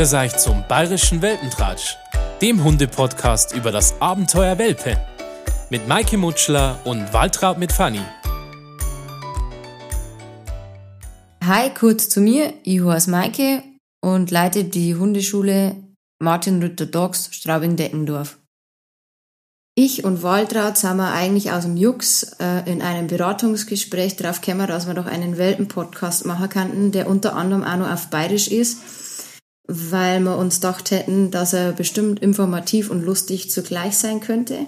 [0.00, 1.98] Grüß zum Bayerischen Welpentratsch,
[2.40, 4.96] dem Hundepodcast über das Abenteuer Welpe.
[5.68, 8.00] Mit Maike Mutschler und Waltraud mit Fanny.
[11.44, 12.54] Hi, kurz zu mir.
[12.62, 13.62] Ich heiße Maike
[14.00, 15.76] und leite die Hundeschule
[16.18, 18.38] Martin Luther Dogs Straubing-Deckendorf.
[19.74, 24.66] Ich und Waltraud sind wir eigentlich aus dem Jux äh, in einem Beratungsgespräch drauf gekommen,
[24.66, 28.78] dass wir doch einen Welpen-Podcast machen könnten, der unter anderem auch noch auf Bayerisch ist
[29.70, 34.66] weil wir uns gedacht hätten, dass er bestimmt informativ und lustig zugleich sein könnte.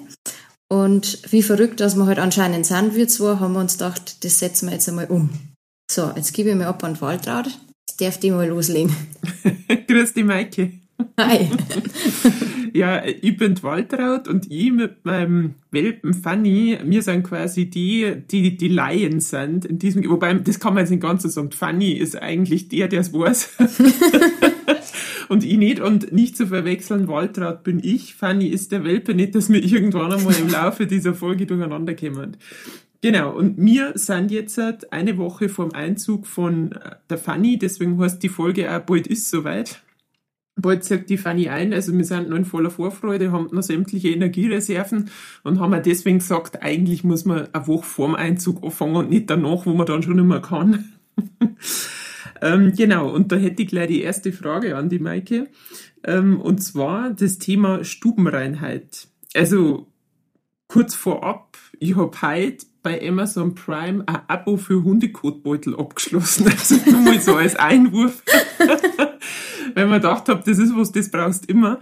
[0.68, 4.24] Und wie verrückt, dass wir heute halt anscheinend sind, wir zwei, haben wir uns gedacht,
[4.24, 5.30] das setzen wir jetzt einmal um.
[5.90, 7.46] So, jetzt gebe ich mir ab an Waltraud.
[7.88, 8.94] Jetzt darf die mal loslegen.
[9.86, 10.81] Grüß dich, Maike.
[11.18, 11.48] Hi.
[12.72, 18.56] ja, ich bin Waltraud und ich mit meinem Welpen Fanny, wir sind quasi die, die
[18.56, 21.52] die Laien sind in diesem, wobei, das kann man jetzt nicht ganz so sagen.
[21.52, 23.56] Fanny ist eigentlich der, der es weiß.
[25.28, 25.80] und ich nicht.
[25.80, 30.12] Und nicht zu verwechseln, Waltraud bin ich, Fanny ist der Welpe, nicht, dass wir irgendwann
[30.12, 32.36] einmal im Laufe dieser Folge durcheinander kommen.
[33.00, 34.60] Genau, und wir sind jetzt
[34.92, 36.78] eine Woche vom Einzug von
[37.10, 39.82] der Fanny, deswegen heißt die Folge auch bald ist soweit.
[40.56, 44.10] Bald zieht die Fanny ein, also wir sind noch in voller Vorfreude, haben noch sämtliche
[44.10, 45.10] Energiereserven
[45.44, 49.30] und haben auch deswegen gesagt, eigentlich muss man eine Woche vorm Einzug anfangen und nicht
[49.30, 50.92] danach, wo man dann schon mehr kann.
[52.42, 55.48] Ähm, genau, und da hätte ich gleich die erste Frage an die Maike.
[56.02, 59.06] Ähm, und zwar das Thema Stubenreinheit.
[59.32, 59.86] Also
[60.66, 66.46] kurz vorab, ich habe heute bei Amazon Prime ein Abo für Hundekotbeutel abgeschlossen.
[66.50, 68.24] Also nur mal so als Einwurf.
[69.74, 71.80] weil man gedacht habe, das ist was, das brauchst immer.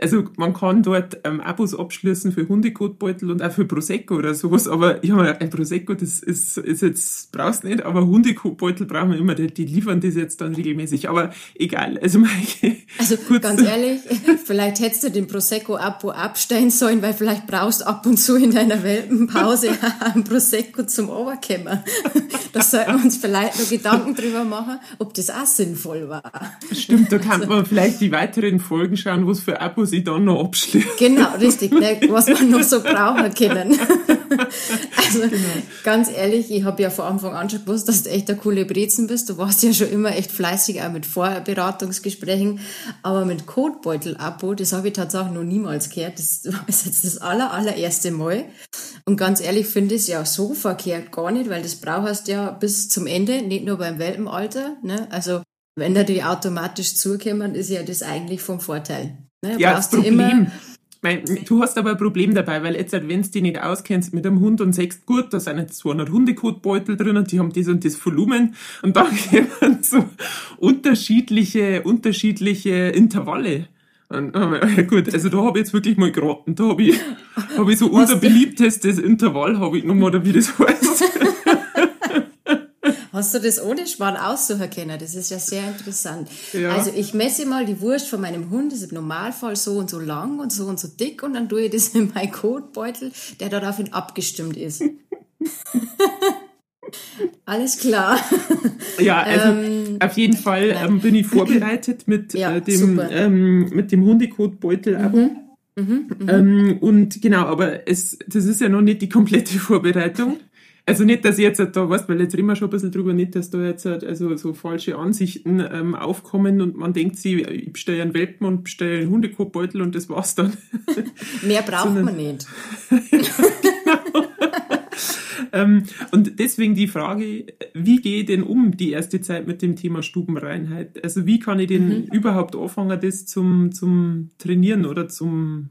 [0.00, 4.68] Also man kann dort ähm, Abos abschließen für Hundekotbeutel und auch für Prosecco oder sowas,
[4.68, 9.12] aber ich habe mir ein Prosecco, das ist, ist jetzt, brauchst nicht, aber Hundekotbeutel brauchen
[9.12, 11.98] wir immer, die, die, liefern das jetzt dann regelmäßig, aber egal.
[11.98, 14.00] Also, Maike, Also ganz ehrlich,
[14.44, 18.52] vielleicht hättest du den Prosecco-Abo abstellen sollen, weil vielleicht brauchst du ab und zu in
[18.52, 19.70] deiner Welpenpause
[20.14, 21.84] ein Prosecco zum Oberkämmer.
[22.52, 26.22] Da sollten wir uns vielleicht noch Gedanken drüber machen, ob das auch sinnvoll war.
[26.72, 30.44] Stimmt, da kann man vielleicht die weiteren Folgen schauen, was für Abos ich dann noch
[30.44, 30.88] abschließe.
[30.98, 33.78] Genau, richtig, ne, was man noch so brauchen können.
[34.96, 35.62] also genau.
[35.84, 38.64] ganz ehrlich, ich habe ja vor Anfang an schon gewusst, dass du echt eine coole
[38.64, 39.28] Brezen bist.
[39.28, 42.60] Du warst ja schon immer echt fleißig, auch mit Vorberatungsgesprächen.
[43.02, 46.18] Aber mit Codebeutel-Abo, das habe ich tatsächlich noch niemals gehört.
[46.18, 48.44] Das ist jetzt das aller, allererste Mal.
[49.04, 52.50] Und ganz ehrlich, finde ich es ja so verkehrt gar nicht, weil das brauchst ja
[52.50, 54.76] bis zum Ende, nicht nur beim Welpenalter.
[54.82, 55.08] Ne?
[55.10, 55.42] Also
[55.76, 59.16] wenn da die automatisch zukommen, ist ja das eigentlich vom Vorteil.
[59.42, 59.56] Ne?
[59.58, 60.48] Ja, das Problem.
[61.04, 64.24] Mein, du hast aber ein Problem dabei, weil jetzt, wenn du dich nicht auskennst mit
[64.24, 67.66] einem Hund und sagst, gut, da sind jetzt 200 Hundekotbeutel drin und die haben das
[67.66, 69.08] und das Volumen und dann
[69.60, 70.04] kommen so
[70.58, 73.66] unterschiedliche, unterschiedliche Intervalle.
[74.10, 76.54] Und, oh, gut, also da habe ich jetzt wirklich mal geraten.
[76.54, 77.00] Da habe ich,
[77.56, 81.01] hab ich so unser beliebtestes Intervall, habe ich nochmal, oder wie das heißt.
[83.12, 84.98] Hast du das ohne Schwan aussuchen können?
[84.98, 86.28] Das ist ja sehr interessant.
[86.54, 86.74] Ja.
[86.74, 89.90] Also ich messe mal die Wurst von meinem Hund, das ist im Normalfall so und
[89.90, 93.12] so lang und so und so dick und dann tue ich das in meinen Kotbeutel,
[93.38, 94.82] der daraufhin abgestimmt ist.
[97.44, 98.18] Alles klar.
[98.98, 103.68] Ja, also ähm, auf jeden Fall ähm, bin ich vorbereitet mit, ja, äh, dem, ähm,
[103.70, 105.30] mit dem Hundekotbeutel-Abo.
[105.76, 106.28] Mhm, mhm.
[106.28, 110.38] Ähm, und genau, aber es, das ist ja noch nicht die komplette Vorbereitung.
[110.84, 113.12] Also nicht, dass ich jetzt da, weißt, weil jetzt reden wir schon ein bisschen drüber,
[113.12, 117.72] nicht, dass da jetzt also so falsche Ansichten ähm, aufkommen und man denkt sich, ich
[117.72, 120.52] bestelle einen Welpen und bestelle einen Hundekotbeutel und das war's dann.
[121.46, 122.48] Mehr braucht Sondern, man nicht.
[123.10, 124.26] genau.
[125.52, 129.76] ähm, und deswegen die Frage, wie gehe ich denn um die erste Zeit mit dem
[129.76, 131.02] Thema Stubenreinheit?
[131.04, 132.04] Also wie kann ich denn mhm.
[132.12, 135.70] überhaupt anfangen, das zum, zum Trainieren oder zum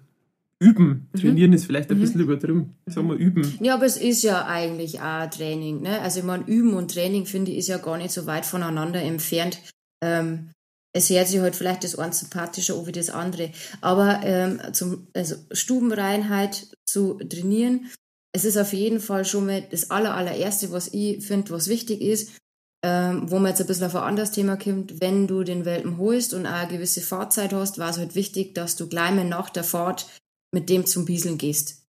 [0.62, 1.10] Üben.
[1.12, 1.20] Mhm.
[1.20, 1.56] Trainieren mhm.
[1.56, 2.02] ist vielleicht ein mhm.
[2.02, 2.76] bisschen übertrieben.
[2.86, 3.58] Sagen wir üben.
[3.62, 5.82] Ja, aber es ist ja eigentlich auch Training.
[5.82, 6.00] Ne?
[6.02, 9.02] Also ich meine, Üben und Training, finde ich, ist ja gar nicht so weit voneinander
[9.02, 9.60] entfernt.
[10.04, 10.52] Ähm,
[10.94, 13.52] es hört sich halt vielleicht das eine sympathischer wie das andere.
[13.82, 17.90] Aber ähm, zum, also Stubenreinheit zu trainieren,
[18.34, 22.02] es ist auf jeden Fall schon mal das aller, allererste, was ich finde, was wichtig
[22.02, 22.34] ist,
[22.84, 25.98] ähm, wo man jetzt ein bisschen auf ein anderes Thema kommt, wenn du den Welpen
[25.98, 29.26] holst und auch eine gewisse Fahrzeit hast, war es halt wichtig, dass du gleich mal
[29.26, 30.08] nach der Fahrt
[30.54, 31.84] mit dem zum Bieseln gehst.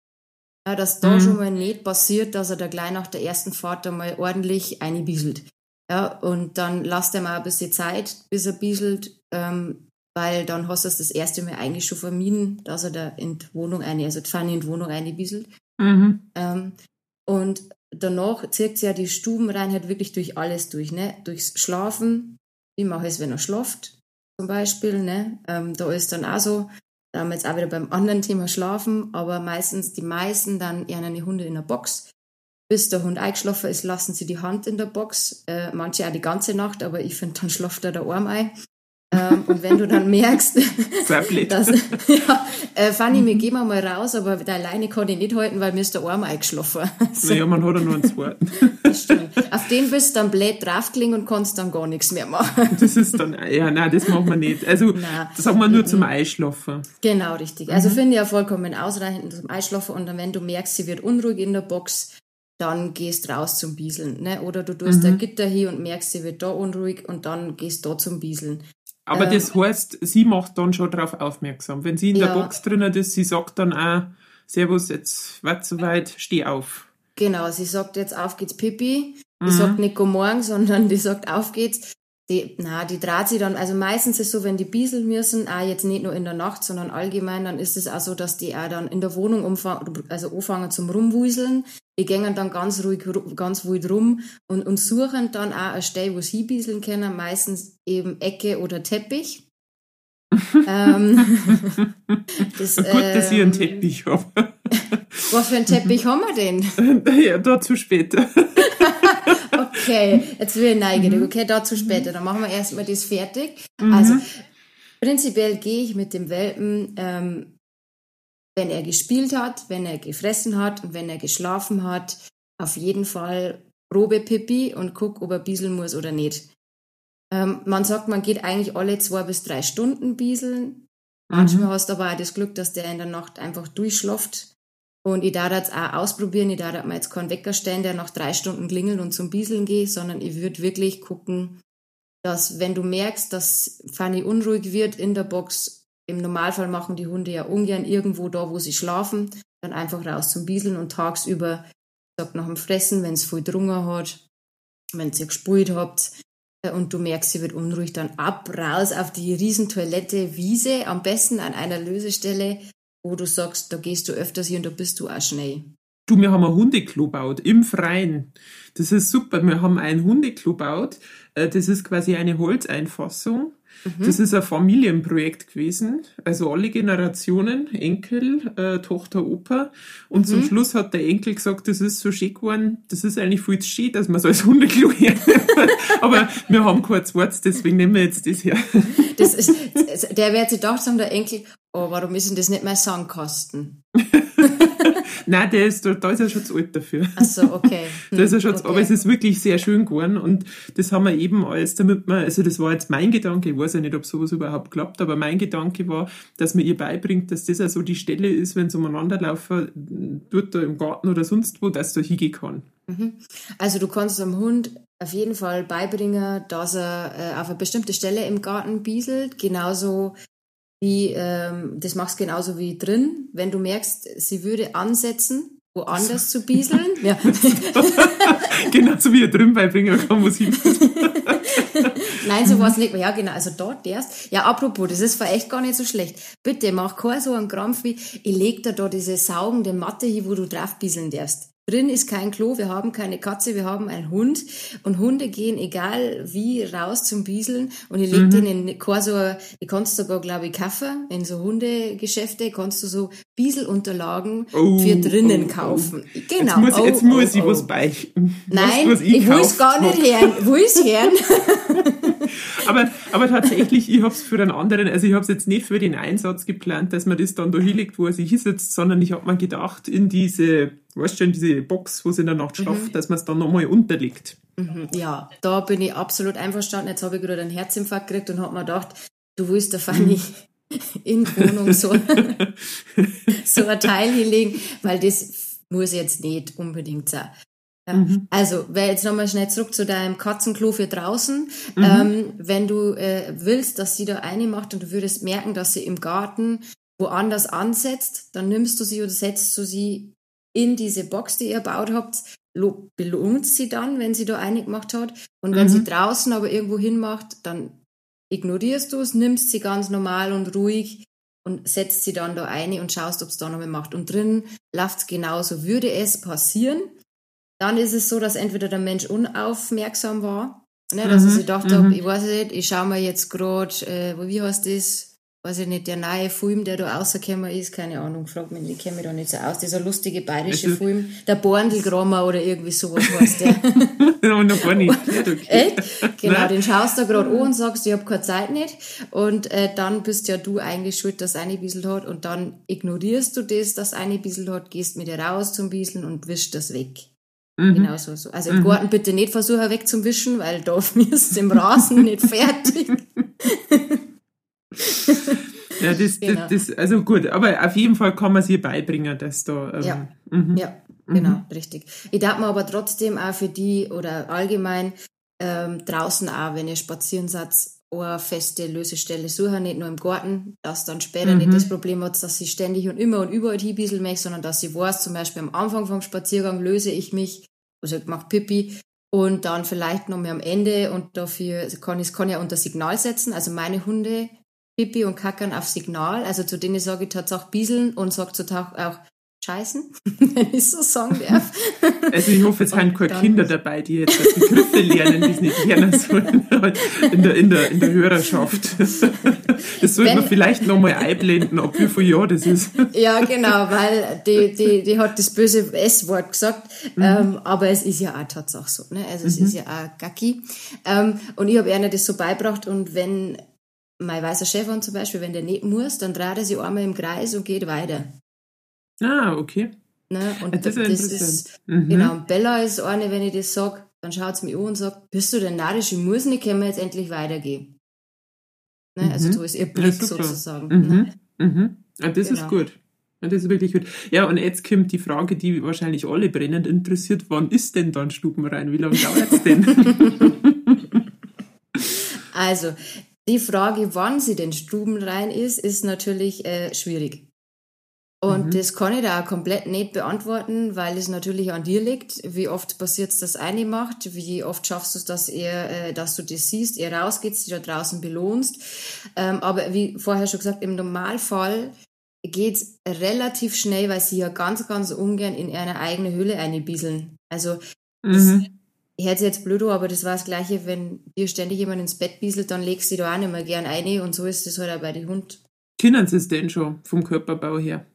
[0.66, 1.20] Ja, dass da mhm.
[1.20, 5.42] schon mal nicht passiert, dass er da gleich nach der ersten Fahrt einmal ordentlich einbieselt.
[5.90, 10.68] Ja, und dann lasst er mal ein bisschen Zeit, bis er bieselt, ähm, weil dann
[10.68, 13.82] hast du es das erste Mal eigentlich schon vermieden, dass er da in die Wohnung
[13.82, 15.48] eine, also die Pfanne in die Wohnung einbieselt.
[15.80, 16.30] Mhm.
[16.34, 16.72] Ähm,
[17.28, 21.16] und danach zieht sich ja die Stubenreinheit wirklich durch alles durch, ne?
[21.24, 22.38] Durchs Schlafen,
[22.78, 23.98] wie mache ich es, wenn er schlaft,
[24.38, 25.02] zum Beispiel.
[25.02, 25.38] Ne?
[25.46, 26.70] Ähm, da ist dann auch so,
[27.12, 30.88] da haben wir jetzt auch wieder beim anderen Thema Schlafen, aber meistens die meisten dann
[30.88, 32.10] eher eine Hunde in der Box.
[32.70, 35.44] Bis der Hund eingeschlafen ist, lassen sie die Hand in der Box.
[35.46, 38.50] Äh, manche auch die ganze Nacht, aber ich finde, dann schlaft er der Arm ein.
[39.12, 40.56] Ähm, und wenn du dann merkst,
[41.48, 45.72] dass, ja, äh, Fanny, wir gehen mal raus, aber alleine kann ich nicht halten, weil
[45.72, 46.90] mir ist der Arm eingeschlafen.
[47.12, 47.28] So.
[47.28, 48.50] Naja, man hat ja nur einen zweiten.
[48.82, 49.30] Das stimmt.
[49.52, 52.76] Auf den bist du dann blöd draufgelegen und kannst dann gar nichts mehr machen.
[52.80, 54.66] Das ist dann, ja, nein, das machen wir nicht.
[54.66, 55.28] Also, nein.
[55.34, 56.82] das sagen wir nur zum Einschlafen.
[57.00, 57.70] Genau, richtig.
[57.70, 57.94] Also, mhm.
[57.94, 61.38] finde ich ja vollkommen ausreichend zum Einschlafen und dann, wenn du merkst, sie wird unruhig
[61.38, 62.16] in der Box,
[62.58, 64.22] dann gehst raus zum Bieseln.
[64.22, 64.42] Ne?
[64.42, 65.10] Oder du tust mhm.
[65.10, 68.62] ein Gitter hier und merkst, sie wird da unruhig und dann gehst da zum Bieseln.
[69.04, 71.84] Aber ähm, das heißt, sie macht dann schon darauf aufmerksam.
[71.84, 72.26] Wenn sie in ja.
[72.26, 74.02] der Box drinnen ist, sie sagt dann auch,
[74.46, 76.86] Servus, jetzt wird soweit, steh auf.
[77.16, 79.16] Genau, sie sagt jetzt auf geht's Pipi.
[79.42, 79.50] Die mhm.
[79.50, 81.92] sagt nicht Guten Morgen, sondern die sagt auf geht's.
[82.32, 85.48] Die, na, die draht sie dann, also meistens ist es so, wenn die bieseln müssen,
[85.48, 88.38] auch jetzt nicht nur in der Nacht, sondern allgemein, dann ist es auch so, dass
[88.38, 91.66] die auch dann in der Wohnung umfangen, also anfangen zum Rumwuseln.
[92.00, 93.04] Die gehen dann ganz ruhig,
[93.36, 94.20] ganz wild rum
[94.50, 98.82] und, und suchen dann auch eine Stelle, wo sie bieseln können, meistens eben Ecke oder
[98.82, 99.46] Teppich.
[100.66, 101.18] ähm,
[102.58, 104.24] das, Gut, dass ich einen ähm, Teppich habe.
[105.32, 107.22] Was für einen Teppich haben wir denn?
[107.22, 108.26] Ja, dazu später.
[109.82, 111.18] Okay, jetzt will ich neugierig.
[111.18, 111.24] Mhm.
[111.24, 112.12] Okay, dazu später.
[112.12, 113.66] Dann machen wir erstmal das fertig.
[113.80, 113.92] Mhm.
[113.92, 114.14] Also,
[115.00, 117.58] prinzipiell gehe ich mit dem Welpen ähm,
[118.56, 122.18] wenn er gespielt hat, wenn er gefressen hat und wenn er geschlafen hat,
[122.60, 126.50] auf jeden Fall Probe Pipi und guck, ob er bieseln muss oder nicht.
[127.32, 130.86] Ähm, man sagt, man geht eigentlich alle zwei bis drei Stunden bieseln.
[131.30, 131.70] Manchmal mhm.
[131.70, 134.51] hast du aber auch das Glück, dass der in der Nacht einfach durchschlaft.
[135.04, 138.10] Und ich darf jetzt auch ausprobieren, ich darf mir jetzt keinen Wecker stellen, der nach
[138.10, 141.60] drei Stunden klingelt und zum Bieseln geht, sondern ich würde wirklich gucken,
[142.24, 147.08] dass wenn du merkst, dass Fanny unruhig wird in der Box, im Normalfall machen die
[147.08, 151.64] Hunde ja ungern irgendwo da, wo sie schlafen, dann einfach raus zum Bieseln und tagsüber,
[152.18, 154.28] sagt nach dem Fressen, wenn es viel drungen hat,
[154.92, 156.12] wenn ihr gespult habt
[156.64, 161.02] äh, und du merkst, sie wird unruhig, dann ab, raus auf die Riesentoilette, Wiese, am
[161.02, 162.60] besten an einer Lösestelle,
[163.02, 165.64] wo du sagst, da gehst du öfters hier und da bist du auch schnell.
[166.06, 168.32] Du, wir haben ein Hundeklo gebaut, im Freien.
[168.74, 169.42] Das ist super.
[169.46, 170.98] Wir haben ein Hundeklo gebaut.
[171.34, 173.52] Äh, das ist quasi eine Holzeinfassung.
[173.84, 174.04] Mhm.
[174.04, 179.72] Das ist ein Familienprojekt gewesen, also alle Generationen, Enkel, äh, Tochter, Opa.
[180.08, 180.30] Und mhm.
[180.30, 183.58] zum Schluss hat der Enkel gesagt, das ist so schön geworden, das ist eigentlich viel
[183.58, 185.22] zu schön, dass man so als Hundeklo hernimmt.
[186.00, 188.56] Aber wir haben kein zweites, deswegen nehmen wir jetzt das her.
[189.16, 189.50] Das ist,
[190.16, 191.42] der wird sich gedacht haben, der Enkel,
[191.72, 193.82] oh, warum ist denn das nicht mein Sandkasten?
[195.26, 197.06] Nein, der ist, da ist er schon zu alt dafür.
[197.16, 197.86] Ach so, okay.
[198.10, 198.68] Hm, da ist er schon okay.
[198.68, 202.24] aber es ist wirklich sehr schön geworden und das haben wir eben alles, damit man,
[202.24, 205.16] also das war jetzt mein Gedanke, ich weiß ja nicht, ob sowas überhaupt klappt, aber
[205.16, 208.78] mein Gedanke war, dass man ihr beibringt, dass das also die Stelle ist, wenn sie
[208.78, 212.62] umeinander laufen, dort da im Garten oder sonst wo, dass da hingehen kann.
[212.86, 213.14] Mhm.
[213.58, 217.92] Also du kannst dem Hund auf jeden Fall beibringen, dass er äh, auf eine bestimmte
[217.92, 220.14] Stelle im Garten bieselt, genauso
[220.82, 223.28] wie, ähm, das machst genauso wie drin.
[223.32, 226.88] Wenn du merkst, sie würde ansetzen, woanders zu bieseln.
[227.04, 227.16] ja.
[228.72, 230.46] Genauso wie er drin beibringen kann, wo sie
[232.26, 232.96] Nein, so war es nicht.
[232.96, 234.32] Ja, genau, also dort erst.
[234.32, 236.16] Ja, apropos, das ist für echt gar nicht so schlecht.
[236.42, 240.26] Bitte, mach keinen so einen Krampf wie, ich leg dir da diese saugende Matte hier,
[240.26, 241.51] wo du drauf bieseln darfst.
[241.72, 244.44] Drin ist kein Klo, wir haben keine Katze, wir haben einen Hund.
[244.82, 247.72] Und Hunde gehen egal wie raus zum Bieseln.
[247.88, 248.30] Und ich leg mhm.
[248.30, 249.12] denen kein so,
[249.58, 251.06] ich kannst sogar, glaube ich, kaufen.
[251.08, 255.54] In so Hundegeschäfte kannst du so Bieselunterlagen oh, für drinnen oh, oh.
[255.54, 256.04] kaufen.
[256.04, 256.20] Oh.
[256.28, 256.60] Genau.
[256.60, 258.36] Jetzt muss, oh, jetzt muss ich oh, was beichten.
[258.48, 260.46] Nein, was, was ich, ich will es gar nicht hören.
[260.46, 261.12] Will es hören?
[262.66, 265.64] aber, aber tatsächlich, ich habe es für einen anderen, also ich habe es jetzt nicht
[265.64, 269.00] für den Einsatz geplant, dass man das dann da hinlegt, wo er sich hinsetzt, sondern
[269.00, 272.56] ich habe mir gedacht, in diese weißt du, diese Box, wo sie in der Nacht
[272.56, 272.92] schlaft, mhm.
[272.92, 274.36] dass man es dann nochmal unterlegt.
[274.56, 274.88] Mhm.
[274.94, 276.88] Ja, da bin ich absolut einverstanden.
[276.88, 278.88] Jetzt habe ich gerade einen Herzinfarkt gekriegt und habe mir gedacht,
[279.36, 280.20] du willst der Fanny
[280.70, 280.78] mhm.
[281.04, 281.94] in Wohnung so,
[283.44, 287.30] so ein Teil hinlegen, weil das muss jetzt nicht unbedingt sein.
[287.88, 287.94] Ja.
[287.94, 288.28] Mhm.
[288.30, 291.50] Also, jetzt nochmal schnell zurück zu deinem Katzenklo für draußen.
[291.74, 291.84] Mhm.
[291.84, 295.72] Ähm, wenn du äh, willst, dass sie da eine macht und du würdest merken, dass
[295.72, 296.60] sie im Garten
[296.98, 300.11] woanders ansetzt, dann nimmst du sie oder setzt du sie
[300.54, 302.18] in diese Box, die ihr gebaut habt,
[302.96, 305.14] belohnt sie dann, wenn sie da eine gemacht hat.
[305.42, 305.72] Und wenn mhm.
[305.72, 307.70] sie draußen aber irgendwo hinmacht, dann
[308.30, 311.04] ignorierst du es, nimmst sie ganz normal und ruhig
[311.44, 313.94] und setzt sie dann da eine und schaust, ob es da noch mehr macht.
[313.94, 314.44] Und drin
[314.74, 315.64] läuft es genauso.
[315.64, 316.80] Würde es passieren,
[317.58, 320.62] dann ist es so, dass entweder der Mensch unaufmerksam war
[320.94, 321.28] Ne, dass mhm.
[321.30, 321.74] ich gedacht mhm.
[321.74, 325.11] habe, ich weiß nicht, ich schaue mir jetzt gerade, äh, wie heißt das?
[325.44, 328.78] Weiß ich nicht, der neue Film, der da rausgekommen ist, keine Ahnung, frag mich, ich
[328.78, 332.70] kenne mich da nicht so aus, dieser lustige bayerische also, Film, der Borndelgrammer oder irgendwie
[332.70, 333.56] sowas heißt der.
[334.22, 334.94] no, noch gar nicht.
[335.22, 335.46] Okay.
[335.48, 336.20] Echt?
[336.20, 336.48] Genau, Nein.
[336.48, 338.76] den schaust du gerade an und sagst, ich habe keine Zeit nicht
[339.10, 343.36] und äh, dann bist ja du eigentlich schuld, dass eine Bissel hat und dann ignorierst
[343.36, 346.72] du das, dass eine Bissel hat, gehst mit ihr raus zum Bisseln und wischst das
[346.72, 347.12] weg.
[347.56, 347.74] Mhm.
[347.74, 348.30] Genau so, so.
[348.30, 348.64] Also im mhm.
[348.64, 352.90] Garten bitte nicht versuchen wegzuwischen, weil da wirst du im Rasen nicht fertig.
[355.82, 356.46] Ja, das, genau.
[356.48, 359.72] das, das, also gut, aber auf jeden Fall kann man sich beibringen, dass da.
[359.74, 360.56] Ähm, ja, mhm.
[360.56, 361.44] ja, genau, mhm.
[361.52, 361.86] richtig.
[362.10, 364.92] Ich darf mir aber trotzdem auch für die oder allgemein
[365.40, 367.50] ähm, draußen auch, wenn ihr spazieren seid,
[367.90, 371.38] eine feste Lösestelle suchen, nicht nur im Garten, dass dann später mhm.
[371.38, 374.60] nicht das Problem hat, dass sie ständig und immer und überall hinbieseln möchte, sondern dass
[374.60, 377.46] sie weiß, zum Beispiel am Anfang vom Spaziergang löse ich mich,
[377.82, 378.78] also macht Pipi,
[379.14, 382.56] und dann vielleicht noch mehr am Ende und dafür kann ich es kann ja unter
[382.56, 383.34] Signal setzen.
[383.34, 384.30] Also meine Hunde
[384.82, 386.24] Pipi und Kackern auf Signal.
[386.24, 388.98] Also zu denen sage ich tatsächlich bieseln und sage zu Tag auch
[389.44, 391.50] scheißen, wenn ich so sagen darf.
[392.12, 395.64] Also ich hoffe, es sind keine Kinder dabei, die jetzt Begriffe lernen, die es nicht
[395.66, 396.46] lernen sollen
[397.12, 398.78] in der, in der, in der Hörerschaft.
[398.78, 399.00] Das
[399.94, 402.70] sollte man vielleicht nochmal einblenden, ob wie viel Jahr das ist.
[402.92, 407.02] Ja, genau, weil die, die, die hat das böse S-Wort gesagt, mhm.
[407.02, 408.84] ähm, aber es ist ja auch Tatsache so.
[408.90, 409.04] Ne?
[409.10, 409.46] Also es mhm.
[409.46, 410.42] ist ja auch Gacki.
[410.84, 413.38] Ähm, und ich habe ihr das so beibracht und wenn
[414.02, 416.94] mein weißer Chefhund zum Beispiel, wenn der nicht muss, dann dreht er sich einmal im
[416.94, 418.04] Kreis und geht weiter.
[419.00, 419.70] Ah, okay.
[420.10, 420.36] Ne?
[420.42, 421.88] Und das, das ist, mhm.
[421.88, 425.10] genau, Bella ist eine, wenn ich das sage, dann schaut sie mich an und sagt,
[425.10, 427.78] bist du denn narrisch, ich muss nicht, können wir jetzt endlich weitergehen.
[428.96, 429.04] Ne?
[429.04, 429.12] Also mhm.
[429.12, 430.66] Also so ist ihr Blick ja, sozusagen.
[430.66, 430.88] Mhm.
[430.88, 431.14] Ne?
[431.38, 431.76] Mhm.
[431.98, 432.40] Ja, das genau.
[432.40, 432.78] ist gut.
[433.22, 433.84] Ja, das ist wirklich gut.
[434.10, 437.26] Ja, und jetzt kommt die Frage, die wahrscheinlich alle brennend interessiert.
[437.28, 438.72] Wann ist denn dann Stubenrein?
[438.72, 439.64] Wie lange dauert es denn?
[442.34, 442.74] also,
[443.28, 447.28] die Frage, wann sie denn stubenrein ist, ist natürlich äh, schwierig.
[448.24, 448.50] Und mhm.
[448.52, 452.20] das kann ich da auch komplett nicht beantworten, weil es natürlich an dir liegt.
[452.22, 454.14] Wie oft passiert es, dass eine macht?
[454.14, 457.50] Wie oft schaffst du es, dass, er, äh, dass du das siehst, ihr rausgehst, die
[457.50, 458.60] da draußen belohnst?
[459.16, 461.72] Ähm, aber wie vorher schon gesagt, im Normalfall
[462.24, 467.16] geht es relativ schnell, weil sie ja ganz, ganz ungern in eine eigene Höhle einbieseln.
[467.28, 467.58] Also
[468.04, 468.61] mhm
[469.04, 471.96] hört sich jetzt blöd an, aber das war das Gleiche, wenn dir ständig jemand ins
[471.98, 474.58] Bett bieselt, dann legst du da auch nicht mehr gern ein und so ist das
[474.58, 475.40] halt auch bei den Hund.
[475.78, 477.86] Kennen sie es denn schon vom Körperbau her?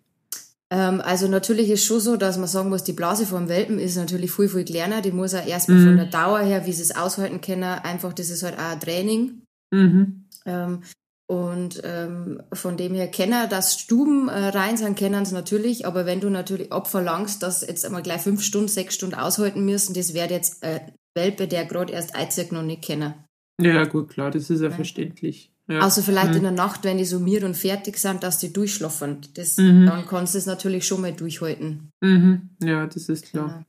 [0.70, 3.96] Ähm, also natürlich ist schon so, dass man sagen muss, die Blase vom Welpen ist
[3.96, 5.02] natürlich viel, viel kleiner.
[5.02, 5.86] Die muss auch erstmal mhm.
[5.86, 8.80] von der Dauer her, wie sie es aushalten können, einfach, das ist halt auch ein
[8.80, 9.42] Training.
[9.72, 10.26] Mhm.
[10.46, 10.82] Ähm,
[11.30, 16.06] und ähm, von dem her kennen, dass Stuben äh, rein sein, kennen sie natürlich, aber
[16.06, 20.14] wenn du natürlich abverlangst, dass jetzt einmal gleich fünf Stunden, sechs Stunden aushalten müssen, das
[20.14, 20.80] wäre jetzt äh,
[21.18, 23.14] Welpe, der gerade erst einzig noch nicht kennen.
[23.62, 24.76] Ja, gut, klar, das ist ja, ja.
[24.76, 25.52] verständlich.
[25.68, 25.86] Ja.
[25.86, 26.38] Außer vielleicht mhm.
[26.38, 29.18] in der Nacht, wenn die summiert und fertig sind, dass die durchschlafen.
[29.34, 29.86] Das, mhm.
[29.86, 31.92] Dann kannst du es natürlich schon mal durchhalten.
[32.00, 32.50] Mhm.
[32.64, 33.48] Ja, das ist klar.
[33.48, 33.66] Genau.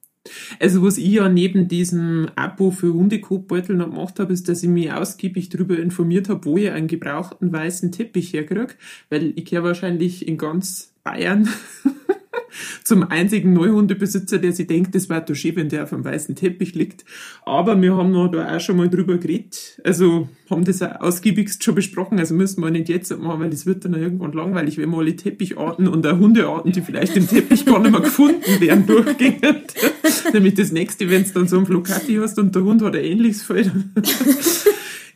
[0.61, 4.69] Also was ich ja neben diesem Abo für Hundekotbeutel noch gemacht habe, ist, dass ich
[4.69, 8.75] mich ausgiebig darüber informiert habe, wo ich einen gebrauchten weißen Teppich herkriege,
[9.11, 11.49] weil ich ja wahrscheinlich in ganz Bayern
[12.85, 16.35] zum einzigen Neuhundebesitzer, der sich denkt, das wäre doch schön, wenn der auf dem weißen
[16.35, 17.05] Teppich liegt.
[17.45, 19.81] Aber wir haben noch da auch schon mal drüber geredet.
[19.85, 22.19] Also haben das auch ausgiebigst schon besprochen.
[22.19, 25.17] Also müssen wir nicht jetzt machen, weil das wird dann irgendwann langweilig, wenn wir alle
[25.17, 29.37] Teppicharten und auch Hundearten, die vielleicht im Teppich gar nicht mehr gefunden werden, durchgehen.
[30.33, 33.05] Nämlich das nächste, wenn du dann so ein Flocati hast und der Hund hat ein
[33.05, 33.71] ähnliches Feld.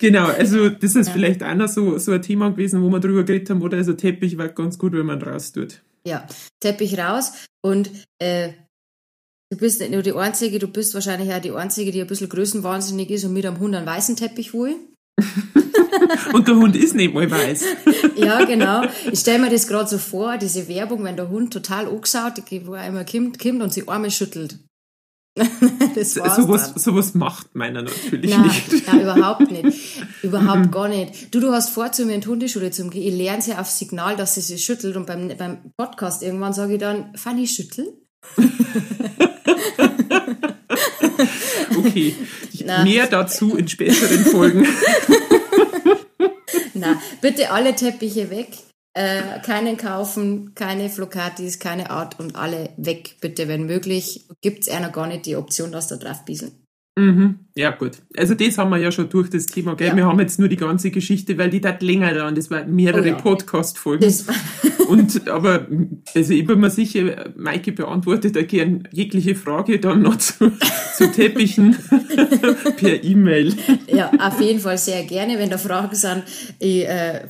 [0.03, 1.13] Genau, also das ist ja.
[1.13, 3.77] vielleicht auch noch so, so ein Thema gewesen, wo wir drüber geredet haben, oder?
[3.77, 5.81] Also Teppich war ganz gut, wenn man raus tut.
[6.07, 6.27] Ja,
[6.61, 7.33] Teppich raus
[7.65, 8.51] und äh,
[9.51, 12.29] du bist nicht nur die Einzige, du bist wahrscheinlich auch die Einzige, die ein bisschen
[12.29, 14.77] größenwahnsinnig ist und mit einem Hund einen weißen Teppich will.
[16.33, 17.65] und der Hund ist nicht mal weiß.
[18.17, 18.83] ja, genau.
[19.11, 22.75] Ich stelle mir das gerade so vor, diese Werbung, wenn der Hund total angeschaut, wo
[22.75, 24.59] er einmal kommt, kommt und sie Arme schüttelt.
[25.95, 28.87] das war's sowas, sowas macht meiner natürlich nein, nicht.
[28.87, 29.79] Nein, überhaupt nicht.
[30.23, 31.35] Überhaupt gar nicht.
[31.35, 33.03] Du, du hast vor, zu mir in die Hundeschule zu gehen.
[33.03, 36.75] Ich lerne sie auf Signal, dass sie sich schüttelt und beim, beim Podcast irgendwann sage
[36.75, 37.95] ich dann, Fanny, schüttel.
[41.79, 42.15] okay.
[42.65, 42.85] Na.
[42.85, 44.69] Mehr dazu in späteren Folgen.
[46.75, 48.49] Na, bitte alle Teppiche weg.
[48.95, 54.29] Äh, keinen kaufen, keine Flocatis, keine Art und alle weg, bitte, wenn möglich.
[54.43, 56.53] Gibt es einer gar nicht die Option, dass da drauf bieseln.
[56.99, 57.47] Mhm.
[57.57, 58.03] Ja, gut.
[58.19, 59.89] Also das haben wir ja schon durch das Thema, gell?
[59.89, 59.97] Ja.
[59.97, 62.35] Wir haben jetzt nur die ganze Geschichte, weil die da länger dauern.
[62.35, 63.15] Das waren mehrere oh ja.
[63.15, 64.13] Podcast-Folgen.
[64.89, 65.69] Und, aber,
[66.15, 70.53] also ich bin mir sicher, Maike beantwortet da gern jegliche Frage dann noch zu,
[70.95, 71.77] zu Teppichen
[72.77, 73.55] per E-Mail.
[73.87, 76.25] Ja, auf jeden Fall sehr gerne, wenn da Fragen sind.
[76.59, 77.23] Ich, äh,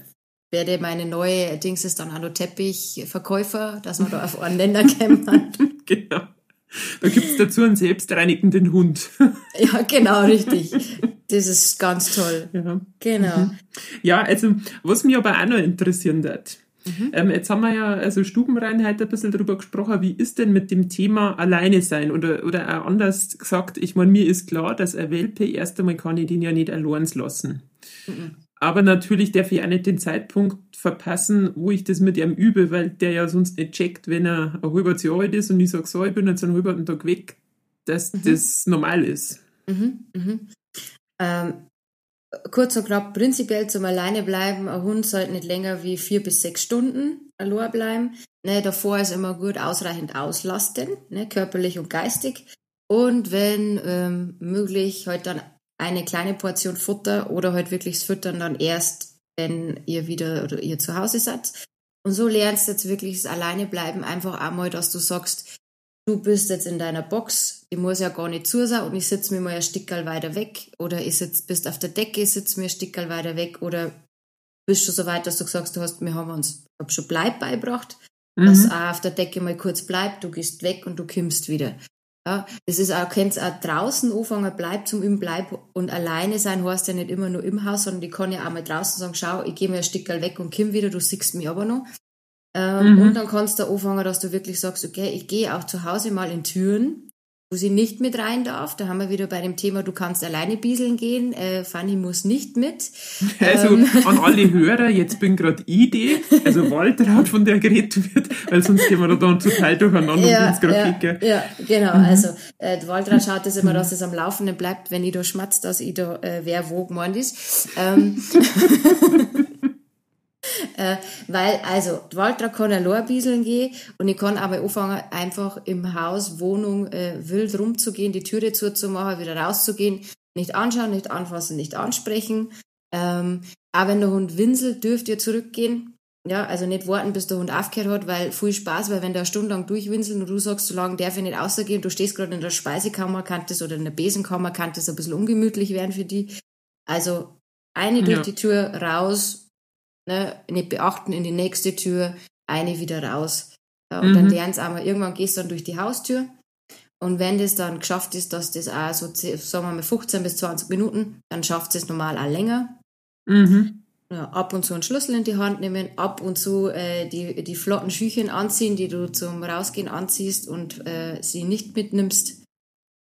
[0.52, 4.85] werde meine neue Dings ist dann auch noch Teppichverkäufer, dass man da auf einen Länder
[4.85, 5.50] kämmern.
[5.87, 6.21] genau.
[7.00, 9.11] Da gibt es dazu einen selbstreinigenden Hund.
[9.59, 10.73] ja, genau, richtig.
[11.28, 12.49] Das ist ganz toll.
[12.52, 12.80] Ja.
[13.00, 13.38] Genau.
[13.38, 13.59] Mhm.
[14.02, 16.59] Ja, also, was mich aber auch noch interessieren wird.
[16.85, 17.11] Mhm.
[17.12, 20.71] Ähm, jetzt haben wir ja also Stubenreinheit ein bisschen darüber gesprochen, wie ist denn mit
[20.71, 24.97] dem Thema alleine sein oder, oder auch anders gesagt, ich meine, mir ist klar, dass
[24.97, 27.62] ein Welpe erst einmal kann ich den ja nicht allein lassen.
[28.06, 28.37] Mhm.
[28.62, 32.71] Aber natürlich darf ich auch nicht den Zeitpunkt verpassen, wo ich das mit ihm übe,
[32.71, 35.71] weil der ja sonst nicht checkt, wenn er ein halbes Jahr alt ist und ich
[35.71, 37.38] sage, so, ich bin jetzt einen halben Tag weg,
[37.87, 38.23] dass mhm.
[38.25, 39.40] das normal ist.
[39.66, 40.49] Mhm, mhm.
[41.21, 41.54] Ähm,
[42.52, 46.40] kurz und knapp, prinzipiell zum Alleine bleiben, ein Hund sollte nicht länger wie vier bis
[46.40, 48.14] sechs Stunden allein bleiben.
[48.47, 52.47] Ne, davor ist immer gut ausreichend auslasten, ne, körperlich und geistig.
[52.88, 55.40] Und wenn ähm, möglich, halt dann
[55.82, 60.62] eine kleine Portion Futter oder halt wirklich das Füttern dann erst, wenn ihr wieder oder
[60.62, 61.52] ihr zu Hause seid.
[62.04, 65.58] Und so lernst du jetzt wirklich das Alleine bleiben, einfach einmal, dass du sagst,
[66.06, 69.06] du bist jetzt in deiner Box, ich muss ja gar nicht zu sein und ich
[69.06, 72.32] sitze mir mal ein Stückchen weiter weg oder ich sitz, bist auf der Decke, ich
[72.32, 73.92] sitze mir ein Stückchen weiter weg oder
[74.66, 77.40] bist schon so weit, dass du sagst, du hast, wir haben uns hab schon Bleib
[77.40, 77.96] beigebracht,
[78.36, 78.46] mhm.
[78.46, 81.76] dass auch auf der Decke mal kurz bleibt, du gehst weg und du kimmst wieder.
[82.26, 86.64] Ja, das ist auch, könnt's auch draußen anfangen, bleib zum Üben, bleib und alleine sein
[86.64, 89.14] heißt ja nicht immer nur im Haus, sondern ich kann ja auch mal draußen sagen,
[89.14, 91.85] schau, ich gehe mir ein Stück weg und komm wieder, du siehst mich aber noch.
[92.55, 93.02] Ähm, mhm.
[93.02, 96.12] Und dann kannst du anfangen, dass du wirklich sagst, okay, ich gehe auch zu Hause
[96.12, 97.11] mal in Türen,
[97.52, 98.76] wo sie nicht mit rein darf.
[98.76, 101.35] Da haben wir wieder bei dem Thema, du kannst alleine bieseln gehen.
[101.35, 102.90] Äh, Fanny muss nicht mit.
[103.40, 103.87] Also ähm.
[104.06, 108.88] an alle Hörer, jetzt bin gerade Idee, also Waltraud, von der geredet wird, weil sonst
[108.88, 111.02] gehen wir da dann total durcheinander ja, ins Grafik.
[111.02, 111.99] Ja, ja, genau.
[111.99, 112.04] Mhm.
[112.04, 112.28] Also
[112.59, 115.80] äh, Waltraud schaut das immer, dass es am Laufenden bleibt, wenn ich da schmatzt, dass
[115.80, 117.68] ich da äh, wer wo gemeint ist.
[117.76, 118.23] Ähm.
[120.82, 120.97] Äh,
[121.28, 125.95] weil, also, die Waltra kann allein bieseln gehen und ich kann aber anfangen, einfach im
[125.95, 130.00] Haus, Wohnung, äh, wild rumzugehen, die Türe zuzumachen, wieder rauszugehen,
[130.34, 132.50] nicht anschauen, nicht anfassen, nicht ansprechen.
[132.92, 133.42] Ähm,
[133.73, 135.95] auch wenn der Hund winselt, dürft ihr zurückgehen.
[136.28, 139.25] Ja, also nicht warten, bis der Hund aufgehört hat, weil viel Spaß, weil wenn der
[139.25, 142.40] stundenlang durchwinselt und du sagst, so lange darf ich nicht rausgehen, du stehst gerade in
[142.40, 146.04] der Speisekammer, kann das oder in der Besenkammer, kann das ein bisschen ungemütlich werden für
[146.04, 146.28] die.
[146.88, 147.38] Also
[147.75, 148.23] eine durch ja.
[148.23, 149.42] die Tür raus,
[150.08, 153.54] ne, nicht beachten, in die nächste Tür, eine wieder raus.
[153.93, 154.15] Und mhm.
[154.15, 156.26] dann lernst du einmal, irgendwann gehst du dann durch die Haustür.
[157.02, 160.36] Und wenn das dann geschafft ist, dass das auch so, sagen wir mal, 15 bis
[160.36, 162.78] 20 Minuten, dann schafft es normal auch länger.
[163.26, 163.82] Mhm.
[164.12, 167.43] Ja, ab und zu einen Schlüssel in die Hand nehmen, ab und zu äh, die,
[167.43, 172.42] die flotten Schüchen anziehen, die du zum Rausgehen anziehst und äh, sie nicht mitnimmst.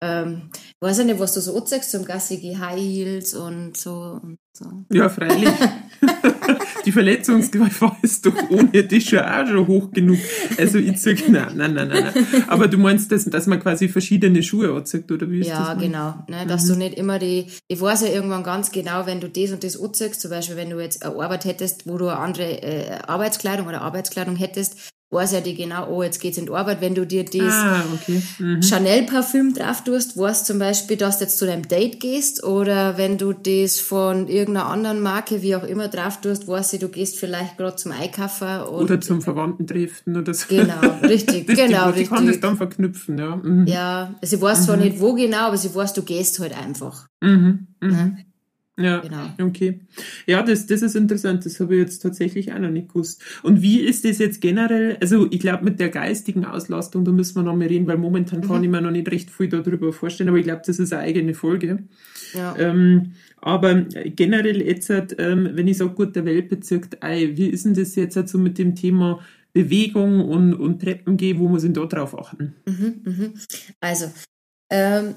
[0.03, 0.49] Ähm,
[0.81, 4.65] weiß ich nicht, was du so anziehst, zum Gassi High Heels und so und so.
[4.91, 5.49] Ja, freilich.
[6.85, 10.17] die Verletzungsgefahr ist doch ohne dich schon auch schon hoch genug.
[10.57, 12.25] Also ich sag, nein, nein, nein, nein.
[12.47, 15.67] Aber du meinst, dass, dass man quasi verschiedene Schuhe anzieht, oder wie ist ja, das?
[15.69, 16.15] Ja, genau.
[16.27, 16.67] Ne, dass mhm.
[16.67, 19.79] du nicht immer die, ich weiß ja irgendwann ganz genau, wenn du das und das
[19.79, 23.67] anziehst, zum Beispiel, wenn du jetzt eine Arbeit hättest, wo du eine andere äh, Arbeitskleidung
[23.67, 26.81] oder Arbeitskleidung hättest, weiß ja die genau, oh, jetzt geht's in die Arbeit.
[26.81, 28.21] Wenn du dir das ah, okay.
[28.39, 28.61] mhm.
[28.61, 33.17] Chanel-Parfüm drauf tust, weißt zum Beispiel, dass du jetzt zu deinem Date gehst oder wenn
[33.17, 37.17] du das von irgendeiner anderen Marke, wie auch immer, drauf tust, weißt du, du gehst
[37.17, 38.63] vielleicht gerade zum Einkaufen.
[38.63, 40.45] oder zum Verwandten oder so.
[40.49, 42.03] Genau, richtig, das genau, richtig.
[42.03, 43.35] Ich kann das dann verknüpfen, ja.
[43.35, 43.67] Mhm.
[43.67, 44.63] Ja, sie weiß mhm.
[44.65, 47.07] zwar nicht wo genau, aber sie weiß, du gehst halt einfach.
[47.21, 47.67] Mhm.
[47.81, 48.17] Mhm.
[48.79, 49.01] Ja.
[49.01, 49.29] Genau.
[49.49, 49.81] okay.
[50.25, 51.45] Ja, das, das ist interessant.
[51.45, 53.21] Das habe ich jetzt tatsächlich auch noch nicht gewusst.
[53.43, 54.97] Und wie ist das jetzt generell?
[54.99, 58.39] Also, ich glaube, mit der geistigen Auslastung, da müssen wir noch mal reden, weil momentan
[58.39, 58.47] mhm.
[58.47, 61.03] kann ich mir noch nicht recht viel darüber vorstellen, aber ich glaube, das ist eine
[61.03, 61.83] eigene Folge.
[62.33, 62.55] Ja.
[62.57, 67.65] Ähm, aber generell jetzt, ähm, wenn ich sage, gut, der Welpe zirkt Ei, wie ist
[67.65, 69.19] denn das jetzt so mit dem Thema
[69.53, 71.37] Bewegung und, und Treppengehen?
[71.37, 72.55] Wo muss ich da drauf achten?
[72.65, 73.33] Mhm, mhm.
[73.81, 74.11] Also,
[74.71, 75.13] ähm,